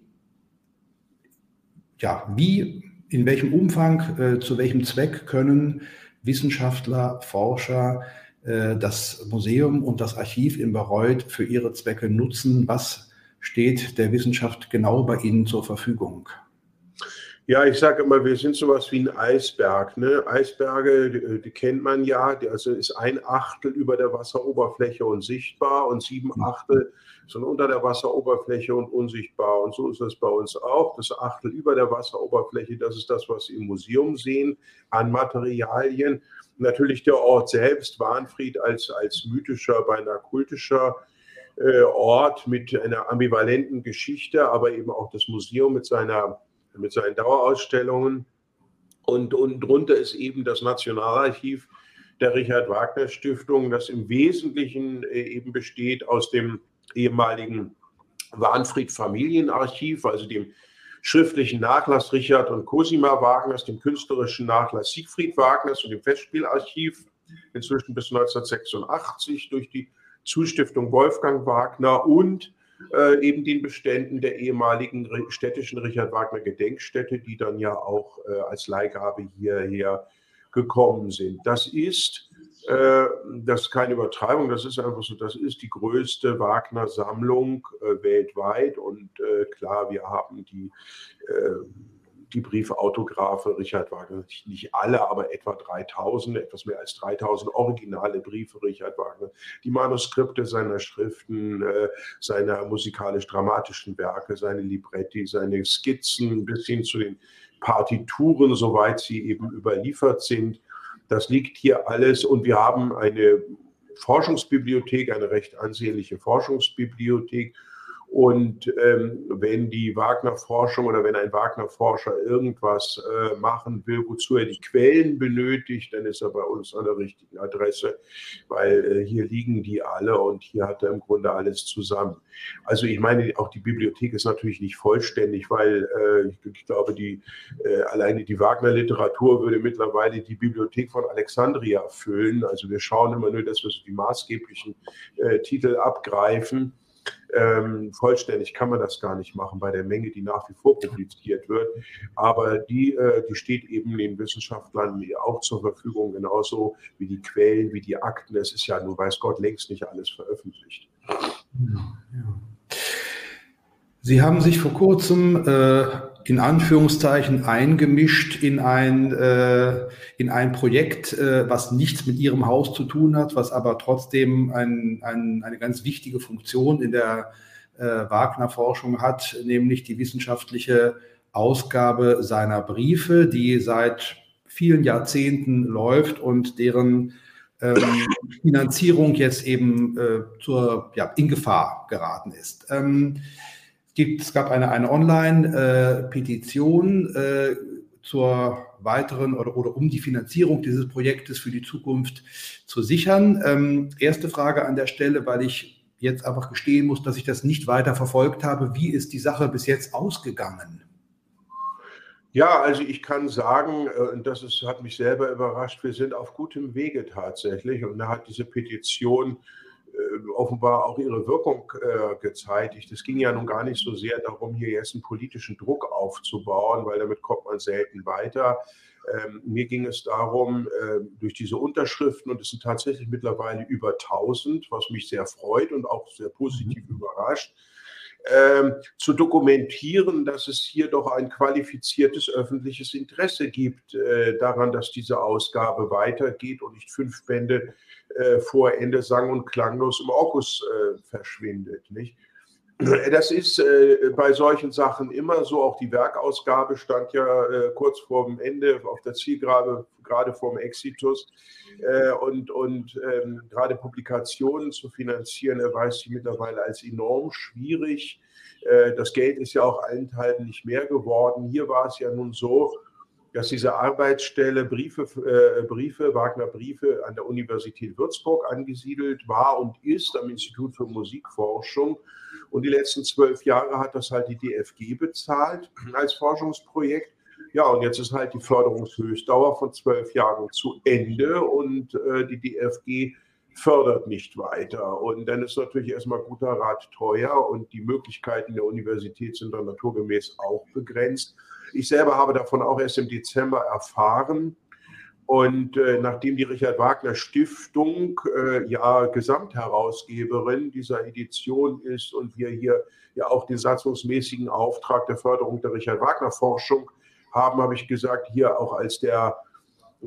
ja, 1.99 2.31
wie, 2.35 2.83
in 3.09 3.25
welchem 3.25 3.53
Umfang, 3.53 4.17
äh, 4.17 4.39
zu 4.39 4.57
welchem 4.57 4.83
Zweck 4.83 5.25
können 5.25 5.81
Wissenschaftler, 6.23 7.19
Forscher 7.21 8.03
äh, 8.43 8.75
das 8.77 9.27
Museum 9.29 9.83
und 9.83 10.01
das 10.01 10.17
Archiv 10.17 10.57
in 10.57 10.73
Bayreuth 10.73 11.23
für 11.23 11.43
ihre 11.43 11.73
Zwecke 11.73 12.09
nutzen? 12.09 12.67
Was 12.67 13.09
steht 13.39 13.97
der 13.97 14.11
Wissenschaft 14.11 14.69
genau 14.69 15.03
bei 15.03 15.17
Ihnen 15.17 15.45
zur 15.45 15.63
Verfügung? 15.63 16.29
Ja, 17.49 17.65
ich 17.65 17.79
sage 17.79 18.03
immer, 18.03 18.23
wir 18.23 18.35
sind 18.35 18.55
sowas 18.55 18.91
wie 18.91 18.99
ein 18.99 19.17
Eisberg. 19.17 19.97
Ne? 19.97 20.23
Eisberge, 20.27 21.09
die, 21.09 21.41
die, 21.41 21.49
kennt 21.49 21.81
man 21.81 22.03
ja, 22.03 22.35
die, 22.35 22.47
also 22.47 22.75
ist 22.75 22.91
ein 22.91 23.19
Achtel 23.25 23.71
über 23.71 23.97
der 23.97 24.13
Wasseroberfläche 24.13 25.03
unsichtbar 25.03 25.87
und 25.87 26.03
sieben 26.03 26.31
mhm. 26.35 26.43
Achtel 26.43 26.93
sind 27.27 27.43
unter 27.43 27.67
der 27.67 27.81
Wasseroberfläche 27.81 28.75
und 28.75 28.85
unsichtbar. 28.93 29.63
Und 29.63 29.73
so 29.73 29.89
ist 29.89 29.99
es 29.99 30.15
bei 30.17 30.27
uns 30.27 30.55
auch. 30.57 30.95
Das 30.95 31.11
Achtel 31.11 31.49
über 31.49 31.73
der 31.73 31.89
Wasseroberfläche, 31.89 32.77
das 32.77 32.95
ist 32.95 33.09
das, 33.09 33.27
was 33.27 33.47
Sie 33.47 33.55
im 33.55 33.65
Museum 33.65 34.15
sehen 34.15 34.55
an 34.91 35.11
Materialien. 35.11 36.21
Natürlich 36.59 37.01
der 37.01 37.17
Ort 37.17 37.49
selbst, 37.49 37.99
Warnfried 37.99 38.61
als, 38.61 38.91
als 38.91 39.25
mythischer, 39.27 39.81
beinahe 39.87 40.19
kultischer 40.19 40.97
äh, 41.55 41.81
Ort 41.81 42.45
mit 42.45 42.79
einer 42.79 43.11
ambivalenten 43.11 43.81
Geschichte, 43.81 44.47
aber 44.47 44.71
eben 44.71 44.91
auch 44.91 45.09
das 45.09 45.27
Museum 45.27 45.73
mit 45.73 45.87
seiner 45.87 46.39
mit 46.77 46.91
seinen 46.91 47.15
Dauerausstellungen. 47.15 48.25
Und, 49.05 49.33
und 49.33 49.59
drunter 49.61 49.95
ist 49.95 50.13
eben 50.13 50.43
das 50.43 50.61
Nationalarchiv 50.61 51.67
der 52.19 52.35
Richard 52.35 52.69
Wagner 52.69 53.07
Stiftung, 53.07 53.69
das 53.69 53.89
im 53.89 54.07
Wesentlichen 54.09 55.03
äh, 55.03 55.21
eben 55.21 55.51
besteht 55.51 56.07
aus 56.07 56.29
dem 56.31 56.59
ehemaligen 56.93 57.75
Warnfried 58.31 58.91
Familienarchiv, 58.91 60.05
also 60.05 60.27
dem 60.27 60.51
schriftlichen 61.01 61.61
Nachlass 61.61 62.11
Richard 62.13 62.49
und 62.49 62.65
Cosima 62.65 63.21
Wagners, 63.21 63.65
dem 63.65 63.79
künstlerischen 63.79 64.45
Nachlass 64.45 64.91
Siegfried 64.91 65.35
Wagners 65.37 65.83
und 65.83 65.91
dem 65.91 66.01
Festspielarchiv, 66.01 67.05
inzwischen 67.53 67.93
bis 67.95 68.11
1986 68.11 69.49
durch 69.49 69.69
die 69.69 69.89
Zustiftung 70.25 70.91
Wolfgang 70.91 71.45
Wagner 71.45 72.05
und 72.05 72.53
äh, 72.93 73.19
eben 73.21 73.43
den 73.43 73.61
Beständen 73.61 74.21
der 74.21 74.39
ehemaligen 74.39 75.09
städtischen 75.29 75.79
Richard 75.79 76.11
Wagner 76.11 76.39
Gedenkstätte, 76.39 77.19
die 77.19 77.37
dann 77.37 77.59
ja 77.59 77.75
auch 77.75 78.19
äh, 78.27 78.39
als 78.39 78.67
Leihgabe 78.67 79.27
hierher 79.37 80.07
gekommen 80.51 81.11
sind. 81.11 81.39
Das 81.43 81.67
ist, 81.67 82.29
äh, 82.67 83.05
das 83.43 83.61
ist 83.61 83.71
keine 83.71 83.93
Übertreibung, 83.93 84.49
das 84.49 84.65
ist 84.65 84.79
einfach 84.79 85.03
so, 85.03 85.15
das 85.15 85.35
ist 85.35 85.61
die 85.61 85.69
größte 85.69 86.39
Wagner-Sammlung 86.39 87.67
äh, 87.81 88.03
weltweit 88.03 88.77
und 88.77 89.09
äh, 89.19 89.45
klar, 89.45 89.91
wir 89.91 90.03
haben 90.03 90.45
die 90.45 90.71
die 92.33 92.41
Briefautographe 92.41 93.57
Richard 93.57 93.91
Wagner, 93.91 94.23
nicht 94.45 94.73
alle, 94.73 95.09
aber 95.09 95.33
etwa 95.33 95.55
3000, 95.55 96.37
etwas 96.37 96.65
mehr 96.65 96.79
als 96.79 96.95
3000 96.95 97.53
originale 97.55 98.19
Briefe 98.19 98.61
Richard 98.61 98.97
Wagner, 98.97 99.31
die 99.63 99.71
Manuskripte 99.71 100.45
seiner 100.45 100.79
Schriften, 100.79 101.63
äh, 101.63 101.89
seiner 102.19 102.65
musikalisch-dramatischen 102.65 103.97
Werke, 103.97 104.37
seine 104.37 104.61
Libretti, 104.61 105.25
seine 105.25 105.65
Skizzen 105.65 106.45
bis 106.45 106.67
hin 106.67 106.83
zu 106.83 106.99
den 106.99 107.19
Partituren, 107.59 108.55
soweit 108.55 108.99
sie 108.99 109.25
eben 109.25 109.51
überliefert 109.51 110.21
sind. 110.21 110.61
Das 111.07 111.29
liegt 111.29 111.57
hier 111.57 111.89
alles 111.89 112.23
und 112.23 112.43
wir 112.43 112.57
haben 112.57 112.95
eine 112.95 113.41
Forschungsbibliothek, 113.95 115.11
eine 115.11 115.29
recht 115.29 115.57
ansehnliche 115.57 116.17
Forschungsbibliothek 116.17 117.55
und 118.11 118.73
ähm, 118.83 119.25
wenn 119.29 119.69
die 119.69 119.95
Wagner-Forschung 119.95 120.87
oder 120.87 121.03
wenn 121.03 121.15
ein 121.15 121.31
Wagner-Forscher 121.31 122.17
irgendwas 122.23 122.99
äh, 123.07 123.35
machen 123.37 123.83
will, 123.85 124.03
wozu 124.07 124.37
er 124.37 124.45
die 124.45 124.59
Quellen 124.59 125.19
benötigt, 125.19 125.93
dann 125.93 126.07
ist 126.07 126.23
er 126.23 126.31
bei 126.31 126.41
uns 126.41 126.73
an 126.73 126.85
der 126.85 126.97
richtigen 126.97 127.37
Adresse, 127.37 127.99
weil 128.47 128.83
äh, 128.83 129.05
hier 129.05 129.25
liegen 129.25 129.61
die 129.61 129.83
alle 129.83 130.19
und 130.19 130.41
hier 130.41 130.67
hat 130.67 130.81
er 130.81 130.89
im 130.89 131.01
Grunde 131.01 131.31
alles 131.31 131.65
zusammen. 131.65 132.17
Also 132.63 132.87
ich 132.87 132.99
meine, 132.99 133.31
auch 133.35 133.49
die 133.49 133.59
Bibliothek 133.59 134.13
ist 134.13 134.25
natürlich 134.25 134.59
nicht 134.59 134.75
vollständig, 134.75 135.49
weil 135.51 135.87
äh, 135.99 136.29
ich, 136.29 136.39
ich, 136.51 136.65
glaube, 136.65 136.95
die 136.95 137.21
äh, 137.63 137.81
alleine 137.83 138.23
die 138.23 138.39
Wagner-Literatur 138.39 139.43
würde 139.43 139.59
mittlerweile 139.59 140.21
die 140.21 140.35
Bibliothek 140.35 140.91
von 140.91 141.05
Alexandria 141.05 141.87
füllen. 141.89 142.43
Also 142.43 142.71
wir 142.71 142.79
schauen 142.79 143.13
immer 143.13 143.29
nur, 143.29 143.43
dass 143.43 143.63
wir 143.63 143.69
so 143.69 143.83
die 143.85 143.91
maßgeblichen 143.91 144.73
äh, 145.17 145.39
Titel 145.39 145.75
abgreifen. 145.75 146.73
Ähm, 147.33 147.93
vollständig 147.93 148.53
kann 148.53 148.69
man 148.69 148.79
das 148.79 148.99
gar 148.99 149.15
nicht 149.15 149.35
machen 149.35 149.59
bei 149.59 149.71
der 149.71 149.83
Menge, 149.83 150.09
die 150.09 150.21
nach 150.21 150.49
wie 150.49 150.53
vor 150.53 150.79
publiziert 150.79 151.47
wird. 151.47 151.67
Aber 152.15 152.59
die, 152.59 152.95
äh, 152.95 153.23
die 153.29 153.35
steht 153.35 153.65
eben 153.65 153.97
den 153.97 154.17
Wissenschaftlern 154.17 155.03
auch 155.23 155.41
zur 155.41 155.61
Verfügung, 155.61 156.13
genauso 156.13 156.75
wie 156.97 157.07
die 157.07 157.21
Quellen, 157.21 157.71
wie 157.73 157.81
die 157.81 158.01
Akten. 158.01 158.35
Es 158.35 158.53
ist 158.53 158.65
ja 158.67 158.83
nun 158.83 158.97
weiß 158.97 159.19
Gott 159.19 159.39
längst 159.39 159.69
nicht 159.69 159.87
alles 159.87 160.09
veröffentlicht. 160.09 160.89
Ja, 161.07 161.97
ja. 162.13 162.41
Sie 164.01 164.21
haben 164.21 164.41
sich 164.41 164.59
vor 164.59 164.73
kurzem 164.73 165.45
äh, 165.45 165.85
in 166.25 166.39
Anführungszeichen 166.39 167.45
eingemischt 167.45 168.43
in 168.43 168.59
ein, 168.59 169.11
äh, 169.13 169.87
in 170.17 170.29
ein 170.29 170.51
Projekt, 170.51 171.13
äh, 171.13 171.49
was 171.49 171.71
nichts 171.71 172.05
mit 172.05 172.17
Ihrem 172.17 172.45
Haus 172.45 172.73
zu 172.73 172.83
tun 172.83 173.15
hat, 173.15 173.35
was 173.35 173.51
aber 173.51 173.77
trotzdem 173.77 174.51
ein, 174.51 174.99
ein, 175.01 175.43
eine 175.43 175.57
ganz 175.57 175.83
wichtige 175.83 176.19
Funktion 176.19 176.81
in 176.81 176.91
der 176.91 177.31
äh, 177.77 177.83
Wagner-Forschung 177.83 179.01
hat, 179.01 179.37
nämlich 179.45 179.83
die 179.83 179.97
wissenschaftliche 179.97 180.97
Ausgabe 181.31 182.21
seiner 182.21 182.61
Briefe, 182.61 183.27
die 183.27 183.59
seit 183.59 184.17
vielen 184.45 184.83
Jahrzehnten 184.83 185.63
läuft 185.63 186.19
und 186.19 186.59
deren 186.59 187.13
ähm, 187.61 188.07
Finanzierung 188.41 189.15
jetzt 189.15 189.45
eben 189.45 189.97
äh, 189.97 190.21
zur, 190.41 190.91
ja, 190.95 191.05
in 191.15 191.27
Gefahr 191.27 191.87
geraten 191.89 192.31
ist. 192.31 192.65
Ähm, 192.69 193.17
gibt, 193.99 194.21
es 194.21 194.31
gab 194.31 194.49
eine, 194.49 194.71
eine 194.71 194.89
Online-Petition 194.89 197.13
äh, 197.13 197.57
zur 198.01 198.65
weiteren 198.79 199.33
oder, 199.33 199.57
oder 199.57 199.75
um 199.75 199.89
die 199.89 199.99
Finanzierung 199.99 200.61
dieses 200.61 200.87
Projektes 200.87 201.37
für 201.37 201.51
die 201.51 201.63
Zukunft 201.63 202.23
zu 202.65 202.81
sichern. 202.81 203.43
Ähm, 203.45 203.89
erste 203.99 204.29
Frage 204.29 204.65
an 204.65 204.77
der 204.77 204.87
Stelle, 204.87 205.25
weil 205.25 205.41
ich 205.41 205.85
jetzt 205.97 206.25
einfach 206.25 206.49
gestehen 206.49 206.85
muss, 206.85 207.03
dass 207.03 207.17
ich 207.17 207.25
das 207.25 207.43
nicht 207.43 207.67
weiter 207.67 207.93
verfolgt 207.93 208.45
habe. 208.45 208.73
Wie 208.73 208.89
ist 208.89 209.11
die 209.11 209.19
Sache 209.19 209.49
bis 209.49 209.65
jetzt 209.65 209.93
ausgegangen? 209.93 210.81
Ja, 212.31 212.61
also 212.61 212.83
ich 212.83 213.03
kann 213.03 213.27
sagen, 213.27 213.87
äh, 213.87 214.13
und 214.13 214.25
das 214.25 214.43
ist, 214.43 214.63
hat 214.65 214.81
mich 214.81 214.95
selber 214.95 215.29
überrascht, 215.29 215.83
wir 215.83 215.91
sind 215.91 216.13
auf 216.13 216.35
gutem 216.35 216.73
Wege 216.73 217.05
tatsächlich. 217.05 217.83
Und 217.83 217.97
da 217.97 218.07
hat 218.07 218.29
diese 218.29 218.45
Petition 218.45 219.31
äh, 219.31 219.35
offenbar 220.35 220.85
auch 220.85 220.97
ihre 220.97 221.27
Wirkung 221.27 221.71
äh, 221.81 222.15
gezeitigt. 222.21 222.91
Es 222.91 223.03
ging 223.03 223.17
ja 223.17 223.31
nun 223.31 223.45
gar 223.45 223.63
nicht 223.63 223.83
so 223.83 223.95
sehr 223.95 224.19
darum, 224.19 224.55
hier 224.55 224.69
jetzt 224.69 224.95
einen 224.95 225.01
politischen 225.01 225.57
Druck 225.57 225.91
aufzubauen, 225.91 226.85
weil 226.85 226.99
damit 226.99 227.21
kommt 227.21 227.45
man 227.45 227.59
selten 227.59 228.05
weiter. 228.05 228.59
Ähm, 229.13 229.41
mir 229.45 229.65
ging 229.65 229.85
es 229.85 230.03
darum, 230.03 230.67
äh, 230.67 230.99
durch 231.19 231.33
diese 231.33 231.57
Unterschriften, 231.57 232.31
und 232.31 232.41
es 232.41 232.49
sind 232.49 232.61
tatsächlich 232.61 233.07
mittlerweile 233.07 233.65
über 233.67 233.97
1000, 233.97 234.67
was 234.69 234.89
mich 234.89 235.09
sehr 235.09 235.25
freut 235.25 235.71
und 235.71 235.85
auch 235.85 236.07
sehr 236.09 236.29
positiv 236.29 236.83
mhm. 236.87 236.97
überrascht, 236.97 237.53
ähm, 238.25 238.75
zu 238.97 239.13
dokumentieren, 239.13 240.25
dass 240.25 240.47
es 240.47 240.59
hier 240.59 240.87
doch 240.89 241.07
ein 241.11 241.29
qualifiziertes 241.29 242.29
öffentliches 242.29 242.93
Interesse 242.93 243.49
gibt 243.49 243.93
äh, 243.93 244.37
daran, 244.37 244.71
dass 244.71 244.91
diese 244.91 245.21
Ausgabe 245.21 245.89
weitergeht 245.89 246.61
und 246.61 246.73
nicht 246.73 246.91
fünf 246.91 247.25
Bände 247.25 247.73
äh, 248.15 248.39
vor 248.39 248.73
Ende 248.73 249.01
sang- 249.01 249.31
und 249.31 249.45
klanglos 249.45 250.01
im 250.01 250.09
Orkus 250.09 250.61
äh, 250.63 250.97
verschwindet. 251.09 251.89
Nicht? 251.91 252.15
Das 252.81 253.29
ist 253.31 253.59
äh, 253.59 254.09
bei 254.15 254.31
solchen 254.31 254.71
Sachen 254.71 255.11
immer 255.11 255.43
so. 255.43 255.61
Auch 255.61 255.77
die 255.77 255.91
Werkausgabe 255.91 256.77
stand 256.77 257.11
ja 257.11 257.45
äh, 257.47 257.71
kurz 257.75 257.99
vor 257.99 258.25
dem 258.27 258.39
Ende 258.39 258.79
auf 258.85 259.01
der 259.01 259.13
Zielgerade, 259.13 259.85
gerade 260.01 260.33
vorm 260.33 260.57
Exitus. 260.57 261.27
Äh, 261.81 262.11
und 262.13 262.49
und 262.49 262.97
ähm, 263.03 263.41
gerade 263.49 263.75
Publikationen 263.75 264.71
zu 264.71 264.89
finanzieren, 264.89 265.59
erweist 265.59 265.99
sich 265.99 266.11
mittlerweile 266.13 266.63
als 266.63 266.81
enorm 266.81 267.31
schwierig. 267.33 268.21
Äh, 268.61 268.95
das 268.95 269.11
Geld 269.11 269.39
ist 269.39 269.53
ja 269.53 269.63
auch 269.63 269.83
allenthalben 269.83 270.45
nicht 270.45 270.63
mehr 270.63 270.85
geworden. 270.85 271.49
Hier 271.49 271.67
war 271.67 271.87
es 271.87 271.99
ja 271.99 272.09
nun 272.09 272.31
so, 272.31 272.73
dass 273.33 273.49
diese 273.49 273.75
Arbeitsstelle 273.75 274.63
Briefe, 274.63 275.03
äh, 275.03 275.63
Briefe, 275.63 276.13
Wagner 276.13 276.47
Briefe 276.47 277.03
an 277.05 277.15
der 277.15 277.25
Universität 277.25 277.97
Würzburg 277.97 278.45
angesiedelt 278.49 279.27
war 279.27 279.59
und 279.59 279.75
ist 279.83 280.17
am 280.17 280.29
Institut 280.29 280.77
für 280.77 280.85
Musikforschung. 280.85 281.97
Und 282.51 282.63
die 282.63 282.69
letzten 282.69 283.03
zwölf 283.03 283.43
Jahre 283.43 283.77
hat 283.79 283.95
das 283.95 284.11
halt 284.11 284.27
die 284.27 284.37
DFG 284.37 284.95
bezahlt 284.95 285.71
als 285.93 286.13
Forschungsprojekt. 286.13 287.13
Ja, 287.53 287.67
und 287.67 287.81
jetzt 287.81 287.99
ist 287.99 288.11
halt 288.11 288.33
die 288.33 288.41
Förderungshöchstdauer 288.41 289.57
von 289.57 289.73
zwölf 289.73 290.13
Jahren 290.13 290.47
zu 290.51 290.81
Ende 290.83 291.41
und 291.41 291.95
äh, 291.95 292.27
die 292.27 292.39
DFG 292.39 293.15
fördert 293.55 294.07
nicht 294.07 294.37
weiter. 294.37 295.01
Und 295.01 295.25
dann 295.25 295.43
ist 295.43 295.57
natürlich 295.57 295.91
erstmal 295.91 296.19
guter 296.19 296.51
Rat 296.51 296.89
teuer 296.95 297.49
und 297.49 297.71
die 297.73 297.81
Möglichkeiten 297.81 298.53
der 298.53 298.63
Universität 298.63 299.35
sind 299.35 299.53
dann 299.53 299.65
naturgemäß 299.65 300.37
auch 300.39 300.65
begrenzt. 300.73 301.35
Ich 301.73 301.87
selber 301.87 302.15
habe 302.15 302.33
davon 302.33 302.61
auch 302.61 302.79
erst 302.79 302.97
im 302.97 303.07
Dezember 303.07 303.59
erfahren. 303.59 304.55
Und 305.29 305.77
äh, 305.77 305.99
nachdem 305.99 306.37
die 306.37 306.43
Richard 306.43 306.79
Wagner 306.79 307.13
Stiftung 307.13 308.19
äh, 308.35 308.65
ja 308.65 309.05
Gesamtherausgeberin 309.05 310.71
dieser 310.71 311.05
Edition 311.05 311.83
ist 311.83 312.15
und 312.15 312.35
wir 312.35 312.49
hier 312.49 312.83
ja 313.13 313.27
auch 313.27 313.45
den 313.45 313.59
satzungsmäßigen 313.59 314.49
Auftrag 314.49 315.05
der 315.05 315.17
Förderung 315.17 315.61
der 315.61 315.71
Richard 315.71 316.01
Wagner 316.01 316.31
Forschung 316.31 316.89
haben, 317.31 317.61
habe 317.61 317.75
ich 317.75 317.87
gesagt, 317.87 318.27
hier 318.33 318.59
auch 318.59 318.73
als 318.73 319.01
der 319.01 319.37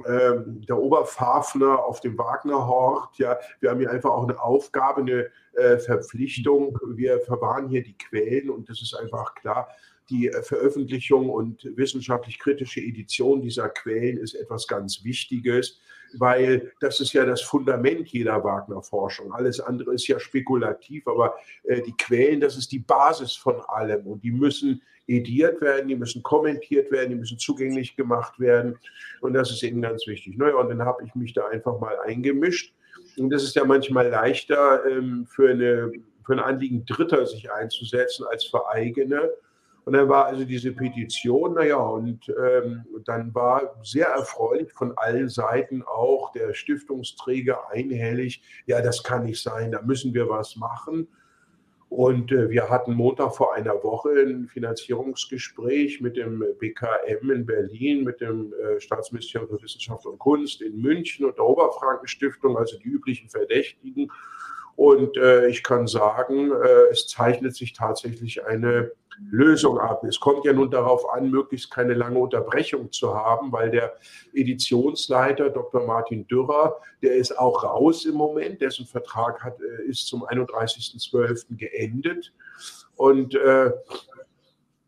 ähm, 0.06 0.62
der 0.66 0.76
Oberfafner 0.76 1.84
auf 1.84 2.00
dem 2.00 2.18
Wagnerhort. 2.18 3.16
Ja, 3.18 3.38
wir 3.60 3.70
haben 3.70 3.78
hier 3.78 3.92
einfach 3.92 4.10
auch 4.10 4.24
eine 4.24 4.42
Aufgabe, 4.42 5.02
eine 5.02 5.30
äh, 5.52 5.78
Verpflichtung. 5.78 6.76
Wir 6.94 7.20
verwahren 7.20 7.68
hier 7.68 7.84
die 7.84 7.96
Quellen 7.96 8.50
und 8.50 8.68
das 8.68 8.82
ist 8.82 8.94
einfach 8.94 9.36
klar. 9.36 9.68
Die 10.12 10.30
Veröffentlichung 10.42 11.30
und 11.30 11.64
wissenschaftlich 11.74 12.38
kritische 12.38 12.80
Edition 12.80 13.40
dieser 13.40 13.70
Quellen 13.70 14.18
ist 14.18 14.34
etwas 14.34 14.66
ganz 14.66 15.02
Wichtiges, 15.04 15.80
weil 16.18 16.70
das 16.80 17.00
ist 17.00 17.14
ja 17.14 17.24
das 17.24 17.40
Fundament 17.40 18.08
jeder 18.08 18.44
Wagner-Forschung. 18.44 19.32
Alles 19.32 19.58
andere 19.58 19.94
ist 19.94 20.06
ja 20.06 20.20
spekulativ, 20.20 21.08
aber 21.08 21.36
äh, 21.62 21.80
die 21.80 21.94
Quellen, 21.96 22.40
das 22.40 22.58
ist 22.58 22.72
die 22.72 22.80
Basis 22.80 23.34
von 23.34 23.62
allem 23.68 24.06
und 24.06 24.22
die 24.22 24.32
müssen 24.32 24.82
ediert 25.06 25.62
werden, 25.62 25.88
die 25.88 25.96
müssen 25.96 26.22
kommentiert 26.22 26.92
werden, 26.92 27.08
die 27.08 27.16
müssen 27.16 27.38
zugänglich 27.38 27.96
gemacht 27.96 28.38
werden. 28.38 28.78
Und 29.22 29.32
das 29.32 29.50
ist 29.50 29.62
eben 29.62 29.80
ganz 29.80 30.06
wichtig. 30.06 30.36
Naja, 30.36 30.56
und 30.56 30.68
dann 30.68 30.82
habe 30.82 31.04
ich 31.06 31.14
mich 31.14 31.32
da 31.32 31.46
einfach 31.46 31.80
mal 31.80 31.98
eingemischt. 32.04 32.74
Und 33.16 33.30
das 33.30 33.44
ist 33.44 33.56
ja 33.56 33.64
manchmal 33.64 34.08
leichter 34.08 34.84
ähm, 34.84 35.26
für, 35.26 35.48
eine, 35.48 35.90
für 36.26 36.34
ein 36.34 36.38
Anliegen 36.38 36.84
Dritter 36.84 37.24
sich 37.24 37.50
einzusetzen 37.50 38.26
als 38.30 38.44
für 38.44 38.68
eigene. 38.68 39.30
Und 39.84 39.94
dann 39.94 40.08
war 40.08 40.26
also 40.26 40.44
diese 40.44 40.72
Petition, 40.72 41.54
naja, 41.54 41.76
und 41.76 42.28
ähm, 42.28 42.84
dann 43.04 43.34
war 43.34 43.74
sehr 43.82 44.06
erfreulich 44.06 44.72
von 44.72 44.96
allen 44.96 45.28
Seiten 45.28 45.82
auch 45.82 46.30
der 46.32 46.54
Stiftungsträger 46.54 47.68
einhellig, 47.70 48.42
ja, 48.66 48.80
das 48.80 49.02
kann 49.02 49.24
nicht 49.24 49.42
sein, 49.42 49.72
da 49.72 49.82
müssen 49.82 50.14
wir 50.14 50.28
was 50.28 50.56
machen. 50.56 51.08
Und 51.88 52.32
äh, 52.32 52.48
wir 52.48 52.70
hatten 52.70 52.94
Montag 52.94 53.34
vor 53.36 53.54
einer 53.54 53.74
Woche 53.82 54.10
ein 54.10 54.48
Finanzierungsgespräch 54.48 56.00
mit 56.00 56.16
dem 56.16 56.42
BKM 56.58 57.30
in 57.30 57.44
Berlin, 57.44 58.04
mit 58.04 58.22
dem 58.22 58.54
äh, 58.54 58.80
Staatsministerium 58.80 59.50
für 59.50 59.62
Wissenschaft 59.62 60.06
und 60.06 60.18
Kunst 60.18 60.62
in 60.62 60.80
München 60.80 61.26
und 61.26 61.36
der 61.36 61.44
Oberfrankenstiftung, 61.44 62.56
also 62.56 62.78
die 62.78 62.88
üblichen 62.88 63.28
Verdächtigen. 63.28 64.10
Und 64.76 65.16
äh, 65.16 65.48
ich 65.48 65.62
kann 65.62 65.86
sagen, 65.86 66.50
äh, 66.50 66.90
es 66.90 67.06
zeichnet 67.06 67.54
sich 67.54 67.72
tatsächlich 67.72 68.44
eine 68.44 68.92
Lösung 69.30 69.78
ab. 69.78 70.04
Es 70.04 70.18
kommt 70.18 70.44
ja 70.44 70.52
nun 70.52 70.70
darauf 70.70 71.08
an, 71.10 71.30
möglichst 71.30 71.70
keine 71.70 71.94
lange 71.94 72.18
Unterbrechung 72.18 72.90
zu 72.92 73.14
haben, 73.14 73.52
weil 73.52 73.70
der 73.70 73.94
Editionsleiter 74.32 75.50
Dr. 75.50 75.86
Martin 75.86 76.26
Dürrer, 76.26 76.80
der 77.02 77.14
ist 77.14 77.38
auch 77.38 77.62
raus 77.62 78.04
im 78.04 78.14
Moment, 78.14 78.60
dessen 78.60 78.86
Vertrag 78.86 79.42
hat, 79.42 79.58
äh, 79.60 79.88
ist 79.88 80.06
zum 80.06 80.24
31.12. 80.24 81.56
geendet. 81.56 82.32
Und 82.96 83.34
äh, 83.34 83.72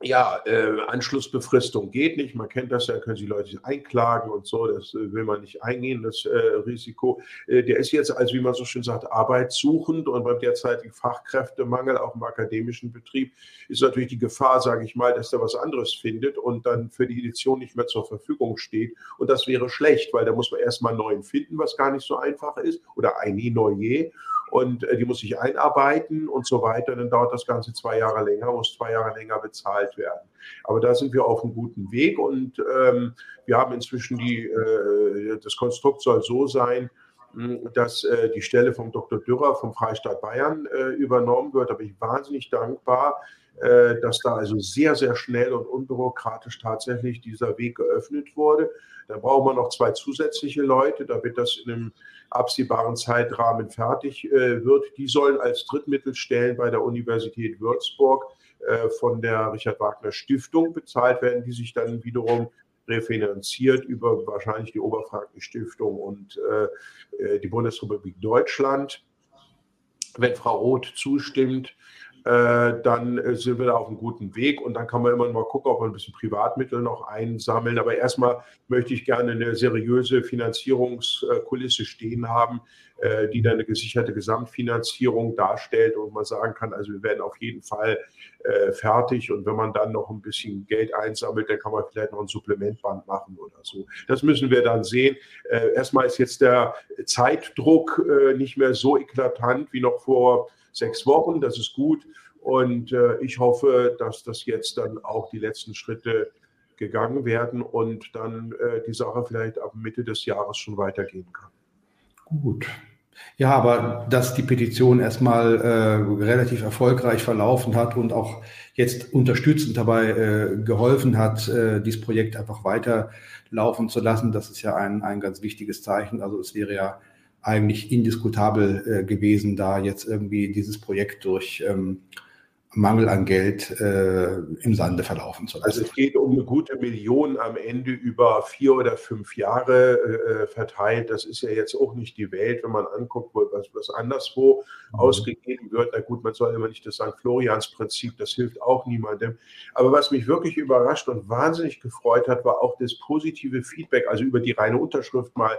ja, 0.04 0.40
äh, 0.44 0.80
Anschlussbefristung 0.86 1.90
geht 1.90 2.16
nicht. 2.16 2.34
Man 2.34 2.48
kennt 2.48 2.70
das 2.70 2.86
ja, 2.86 2.98
können 2.98 3.16
Sie 3.16 3.26
Leute 3.26 3.58
einklagen 3.62 4.30
und 4.30 4.46
so. 4.46 4.66
Das 4.66 4.94
äh, 4.94 5.12
will 5.12 5.24
man 5.24 5.40
nicht 5.40 5.62
eingehen, 5.62 6.02
das 6.02 6.24
äh, 6.24 6.36
Risiko. 6.66 7.20
Äh, 7.46 7.62
der 7.62 7.78
ist 7.78 7.90
jetzt, 7.92 8.10
also 8.10 8.34
wie 8.34 8.40
man 8.40 8.54
so 8.54 8.64
schön 8.64 8.82
sagt, 8.82 9.10
arbeitssuchend 9.10 10.08
und 10.08 10.24
beim 10.24 10.38
derzeitigen 10.38 10.92
Fachkräftemangel, 10.92 11.96
auch 11.98 12.14
im 12.14 12.22
akademischen 12.22 12.92
Betrieb, 12.92 13.32
ist 13.68 13.82
natürlich 13.82 14.10
die 14.10 14.18
Gefahr, 14.18 14.60
sage 14.60 14.84
ich 14.84 14.94
mal, 14.94 15.14
dass 15.14 15.32
er 15.32 15.40
was 15.40 15.54
anderes 15.54 15.94
findet 15.94 16.38
und 16.38 16.66
dann 16.66 16.90
für 16.90 17.06
die 17.06 17.18
Edition 17.18 17.58
nicht 17.58 17.76
mehr 17.76 17.86
zur 17.86 18.06
Verfügung 18.06 18.58
steht. 18.58 18.94
Und 19.18 19.30
das 19.30 19.46
wäre 19.46 19.68
schlecht, 19.68 20.12
weil 20.12 20.24
da 20.24 20.32
muss 20.32 20.50
man 20.50 20.60
erstmal 20.60 20.92
einen 20.92 20.98
neuen 20.98 21.22
finden, 21.22 21.58
was 21.58 21.76
gar 21.76 21.90
nicht 21.90 22.06
so 22.06 22.16
einfach 22.16 22.56
ist, 22.58 22.82
oder 22.96 23.20
ein 23.20 23.34
Neue 23.54 24.10
und 24.50 24.84
äh, 24.84 24.96
die 24.96 25.04
muss 25.04 25.18
sich 25.20 25.38
einarbeiten 25.38 26.28
und 26.28 26.46
so 26.46 26.62
weiter. 26.62 26.96
Dann 26.96 27.10
dauert 27.10 27.32
das 27.32 27.46
Ganze 27.46 27.72
zwei 27.72 27.98
Jahre 27.98 28.24
länger, 28.24 28.52
muss 28.52 28.76
zwei 28.76 28.92
Jahre 28.92 29.16
länger 29.18 29.38
bezahlt 29.38 29.96
werden. 29.96 30.28
Aber 30.64 30.80
da 30.80 30.94
sind 30.94 31.12
wir 31.12 31.24
auf 31.24 31.42
einem 31.42 31.54
guten 31.54 31.90
Weg 31.90 32.18
und 32.18 32.58
ähm, 32.58 33.14
wir 33.46 33.56
haben 33.56 33.72
inzwischen 33.72 34.18
die, 34.18 34.44
äh, 34.44 35.38
das 35.42 35.56
Konstrukt 35.56 36.02
soll 36.02 36.22
so 36.22 36.46
sein, 36.46 36.90
hm, 37.34 37.68
dass 37.74 38.04
äh, 38.04 38.30
die 38.30 38.42
Stelle 38.42 38.72
vom 38.72 38.92
Dr. 38.92 39.18
Dürrer 39.20 39.54
vom 39.56 39.74
Freistaat 39.74 40.20
Bayern 40.20 40.66
äh, 40.66 40.90
übernommen 40.90 41.52
wird. 41.52 41.70
Da 41.70 41.74
bin 41.74 41.88
ich 41.88 42.00
wahnsinnig 42.00 42.50
dankbar, 42.50 43.20
dass 43.60 44.18
da 44.18 44.34
also 44.34 44.58
sehr, 44.58 44.94
sehr 44.96 45.14
schnell 45.14 45.52
und 45.52 45.66
unbürokratisch 45.66 46.58
tatsächlich 46.58 47.20
dieser 47.20 47.56
Weg 47.56 47.76
geöffnet 47.76 48.36
wurde. 48.36 48.68
Da 49.08 49.18
brauchen 49.18 49.46
wir 49.46 49.54
noch 49.54 49.68
zwei 49.68 49.92
zusätzliche 49.92 50.62
Leute, 50.62 51.06
damit 51.06 51.36
das 51.38 51.60
in 51.64 51.72
einem 51.72 51.92
absehbaren 52.30 52.96
Zeitrahmen 52.96 53.70
fertig 53.70 54.24
äh, 54.24 54.64
wird. 54.64 54.84
Die 54.96 55.06
sollen 55.06 55.40
als 55.40 55.66
Drittmittelstellen 55.66 56.56
bei 56.56 56.70
der 56.70 56.82
Universität 56.82 57.60
Würzburg 57.60 58.24
äh, 58.66 58.88
von 58.88 59.20
der 59.20 59.52
Richard 59.52 59.78
Wagner 59.80 60.12
Stiftung 60.12 60.72
bezahlt 60.72 61.22
werden, 61.22 61.44
die 61.44 61.52
sich 61.52 61.72
dann 61.72 62.02
wiederum 62.04 62.50
refinanziert 62.88 63.84
über 63.84 64.26
wahrscheinlich 64.26 64.72
die 64.72 64.80
Oberfrankenstiftung 64.80 65.98
und 65.98 66.38
äh, 66.50 67.38
die 67.40 67.48
Bundesrepublik 67.48 68.20
Deutschland. 68.20 69.04
Wenn 70.18 70.36
Frau 70.36 70.58
Roth 70.58 70.92
zustimmt, 70.94 71.74
äh, 72.24 72.80
dann 72.82 73.18
äh, 73.18 73.36
sind 73.36 73.58
wir 73.58 73.66
da 73.66 73.74
auf 73.74 73.88
einem 73.88 73.98
guten 73.98 74.34
Weg 74.34 74.62
und 74.62 74.72
dann 74.72 74.86
kann 74.86 75.02
man 75.02 75.12
immer 75.12 75.30
mal 75.30 75.44
gucken, 75.44 75.70
ob 75.70 75.82
wir 75.82 75.86
ein 75.86 75.92
bisschen 75.92 76.14
Privatmittel 76.14 76.80
noch 76.80 77.06
einsammeln. 77.06 77.78
Aber 77.78 77.96
erstmal 77.96 78.42
möchte 78.66 78.94
ich 78.94 79.04
gerne 79.04 79.32
eine 79.32 79.54
seriöse 79.54 80.22
Finanzierungskulisse 80.22 81.84
stehen 81.84 82.26
haben, 82.26 82.62
äh, 83.02 83.28
die 83.28 83.42
dann 83.42 83.54
eine 83.54 83.66
gesicherte 83.66 84.14
Gesamtfinanzierung 84.14 85.36
darstellt 85.36 85.96
und 85.96 86.14
man 86.14 86.24
sagen 86.24 86.54
kann, 86.54 86.72
also 86.72 86.92
wir 86.92 87.02
werden 87.02 87.20
auf 87.20 87.36
jeden 87.40 87.62
Fall 87.62 87.98
fertig 88.72 89.32
und 89.32 89.46
wenn 89.46 89.56
man 89.56 89.72
dann 89.72 89.90
noch 89.90 90.10
ein 90.10 90.20
bisschen 90.20 90.66
Geld 90.66 90.92
einsammelt, 90.94 91.48
dann 91.48 91.58
kann 91.58 91.72
man 91.72 91.84
vielleicht 91.90 92.12
noch 92.12 92.20
ein 92.20 92.26
Supplementband 92.26 93.06
machen 93.06 93.38
oder 93.38 93.56
so. 93.62 93.86
Das 94.06 94.22
müssen 94.22 94.50
wir 94.50 94.62
dann 94.62 94.84
sehen. 94.84 95.16
Erstmal 95.74 96.04
ist 96.04 96.18
jetzt 96.18 96.42
der 96.42 96.74
Zeitdruck 97.06 98.04
nicht 98.36 98.58
mehr 98.58 98.74
so 98.74 98.98
eklatant 98.98 99.72
wie 99.72 99.80
noch 99.80 99.98
vor 99.98 100.50
sechs 100.74 101.06
Wochen. 101.06 101.40
Das 101.40 101.58
ist 101.58 101.74
gut. 101.74 102.06
Und 102.40 102.92
äh, 102.92 103.16
ich 103.20 103.38
hoffe, 103.38 103.96
dass 103.98 104.22
das 104.22 104.44
jetzt 104.44 104.76
dann 104.76 104.98
auch 105.02 105.30
die 105.30 105.38
letzten 105.38 105.74
Schritte 105.74 106.30
gegangen 106.76 107.24
werden 107.24 107.62
und 107.62 108.14
dann 108.14 108.52
äh, 108.52 108.82
die 108.86 108.92
Sache 108.92 109.24
vielleicht 109.26 109.58
ab 109.58 109.72
Mitte 109.74 110.04
des 110.04 110.26
Jahres 110.26 110.58
schon 110.58 110.76
weitergehen 110.76 111.26
kann. 111.32 111.50
Gut. 112.24 112.66
Ja, 113.36 113.52
aber 113.52 114.06
dass 114.10 114.34
die 114.34 114.42
Petition 114.42 115.00
erstmal 115.00 115.60
äh, 115.60 116.22
relativ 116.24 116.62
erfolgreich 116.62 117.22
verlaufen 117.22 117.76
hat 117.76 117.96
und 117.96 118.12
auch 118.12 118.42
jetzt 118.74 119.14
unterstützend 119.14 119.76
dabei 119.76 120.10
äh, 120.10 120.56
geholfen 120.56 121.16
hat, 121.16 121.48
äh, 121.48 121.80
dieses 121.80 122.00
Projekt 122.00 122.36
einfach 122.36 122.64
weiterlaufen 122.64 123.88
zu 123.88 124.00
lassen, 124.00 124.32
das 124.32 124.50
ist 124.50 124.62
ja 124.62 124.74
ein, 124.74 125.02
ein 125.02 125.20
ganz 125.20 125.42
wichtiges 125.42 125.82
Zeichen. 125.82 126.22
Also 126.22 126.40
es 126.40 126.54
wäre 126.54 126.74
ja 126.74 127.00
eigentlich 127.44 127.92
indiskutabel 127.92 129.00
äh, 129.02 129.04
gewesen, 129.04 129.54
da 129.54 129.78
jetzt 129.78 130.06
irgendwie 130.06 130.50
dieses 130.50 130.80
Projekt 130.80 131.24
durch 131.24 131.62
ähm, 131.66 132.00
Mangel 132.76 133.08
an 133.08 133.24
Geld 133.24 133.70
äh, 133.80 134.38
im 134.38 134.74
Sande 134.74 135.02
verlaufen 135.02 135.46
zu 135.46 135.58
lassen. 135.58 135.70
Also 135.70 135.82
es 135.82 135.92
geht 135.92 136.16
um 136.16 136.32
eine 136.32 136.44
gute 136.44 136.76
Million 136.76 137.38
am 137.38 137.56
Ende 137.56 137.92
über 137.92 138.42
vier 138.42 138.74
oder 138.74 138.96
fünf 138.96 139.36
Jahre 139.36 139.98
äh, 139.98 140.46
verteilt. 140.46 141.10
Das 141.10 141.24
ist 141.24 141.42
ja 141.42 141.50
jetzt 141.50 141.74
auch 141.74 141.94
nicht 141.94 142.16
die 142.16 142.32
Welt, 142.32 142.64
wenn 142.64 142.72
man 142.72 142.86
anguckt, 142.86 143.34
was, 143.34 143.68
was 143.72 143.90
anderswo 143.90 144.64
mhm. 144.92 144.98
ausgegeben 144.98 145.70
wird. 145.70 145.90
Na 145.92 146.00
gut, 146.00 146.24
man 146.24 146.34
soll 146.34 146.54
immer 146.54 146.68
nicht 146.68 146.86
das 146.86 146.96
St. 146.96 147.14
Florians-Prinzip, 147.20 148.16
das 148.18 148.30
hilft 148.30 148.60
auch 148.60 148.86
niemandem. 148.86 149.38
Aber 149.74 149.92
was 149.92 150.10
mich 150.10 150.26
wirklich 150.26 150.56
überrascht 150.56 151.08
und 151.08 151.28
wahnsinnig 151.28 151.80
gefreut 151.80 152.28
hat, 152.28 152.44
war 152.44 152.60
auch 152.62 152.76
das 152.78 152.98
positive 152.98 153.62
Feedback, 153.62 154.08
also 154.08 154.24
über 154.24 154.40
die 154.40 154.52
reine 154.52 154.78
Unterschrift 154.78 155.36
mal 155.36 155.56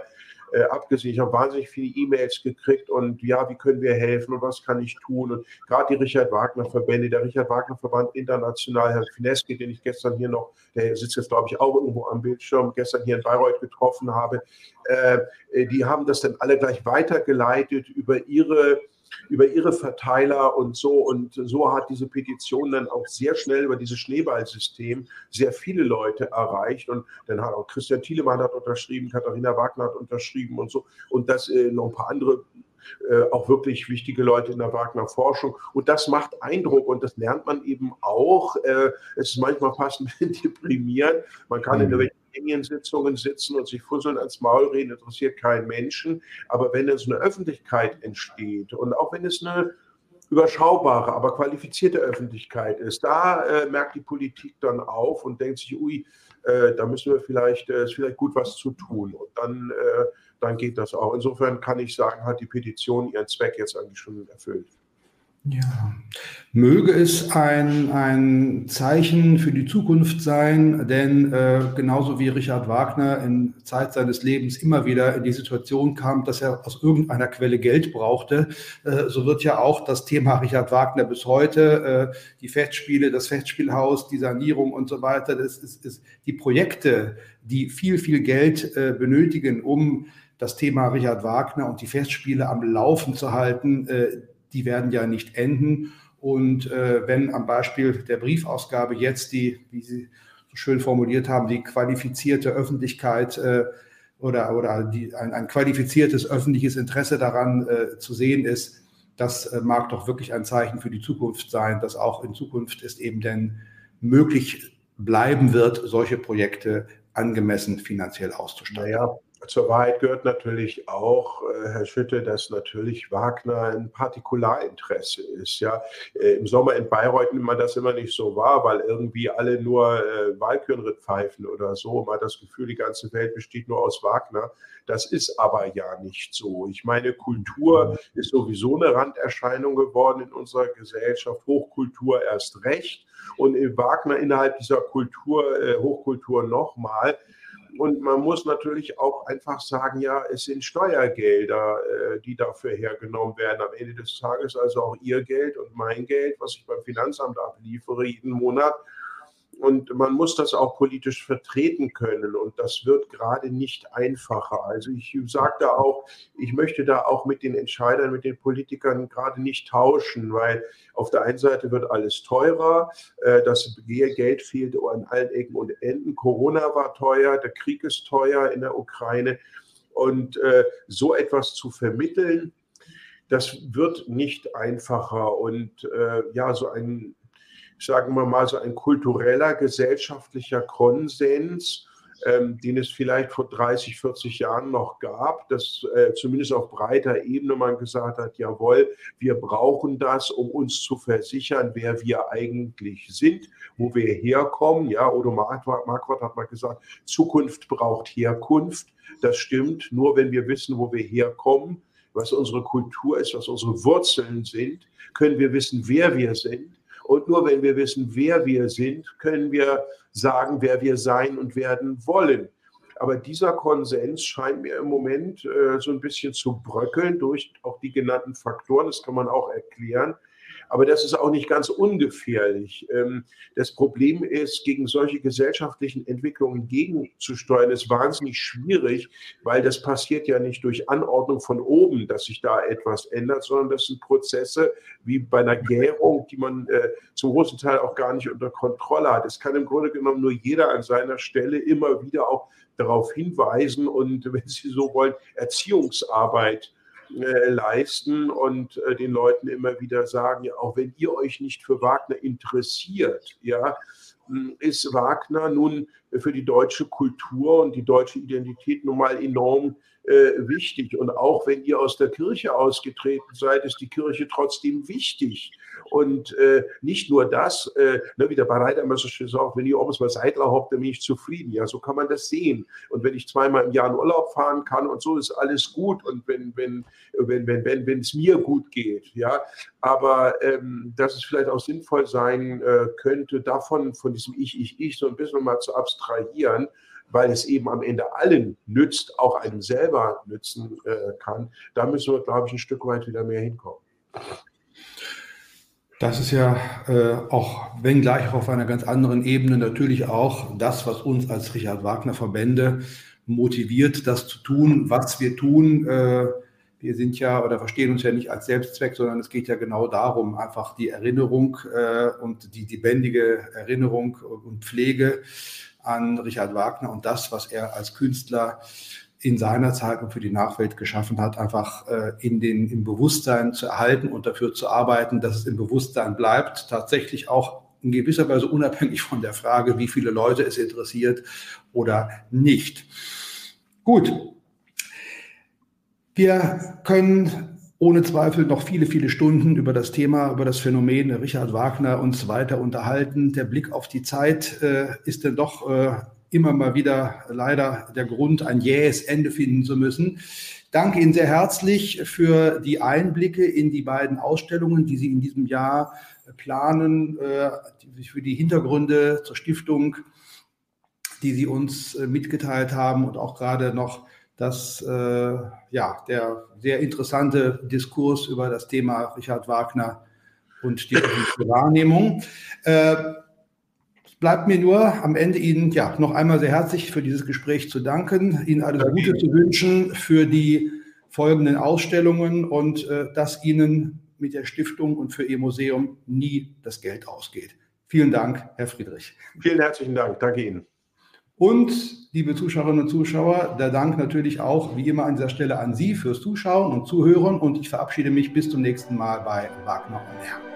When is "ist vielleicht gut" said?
57.84-58.34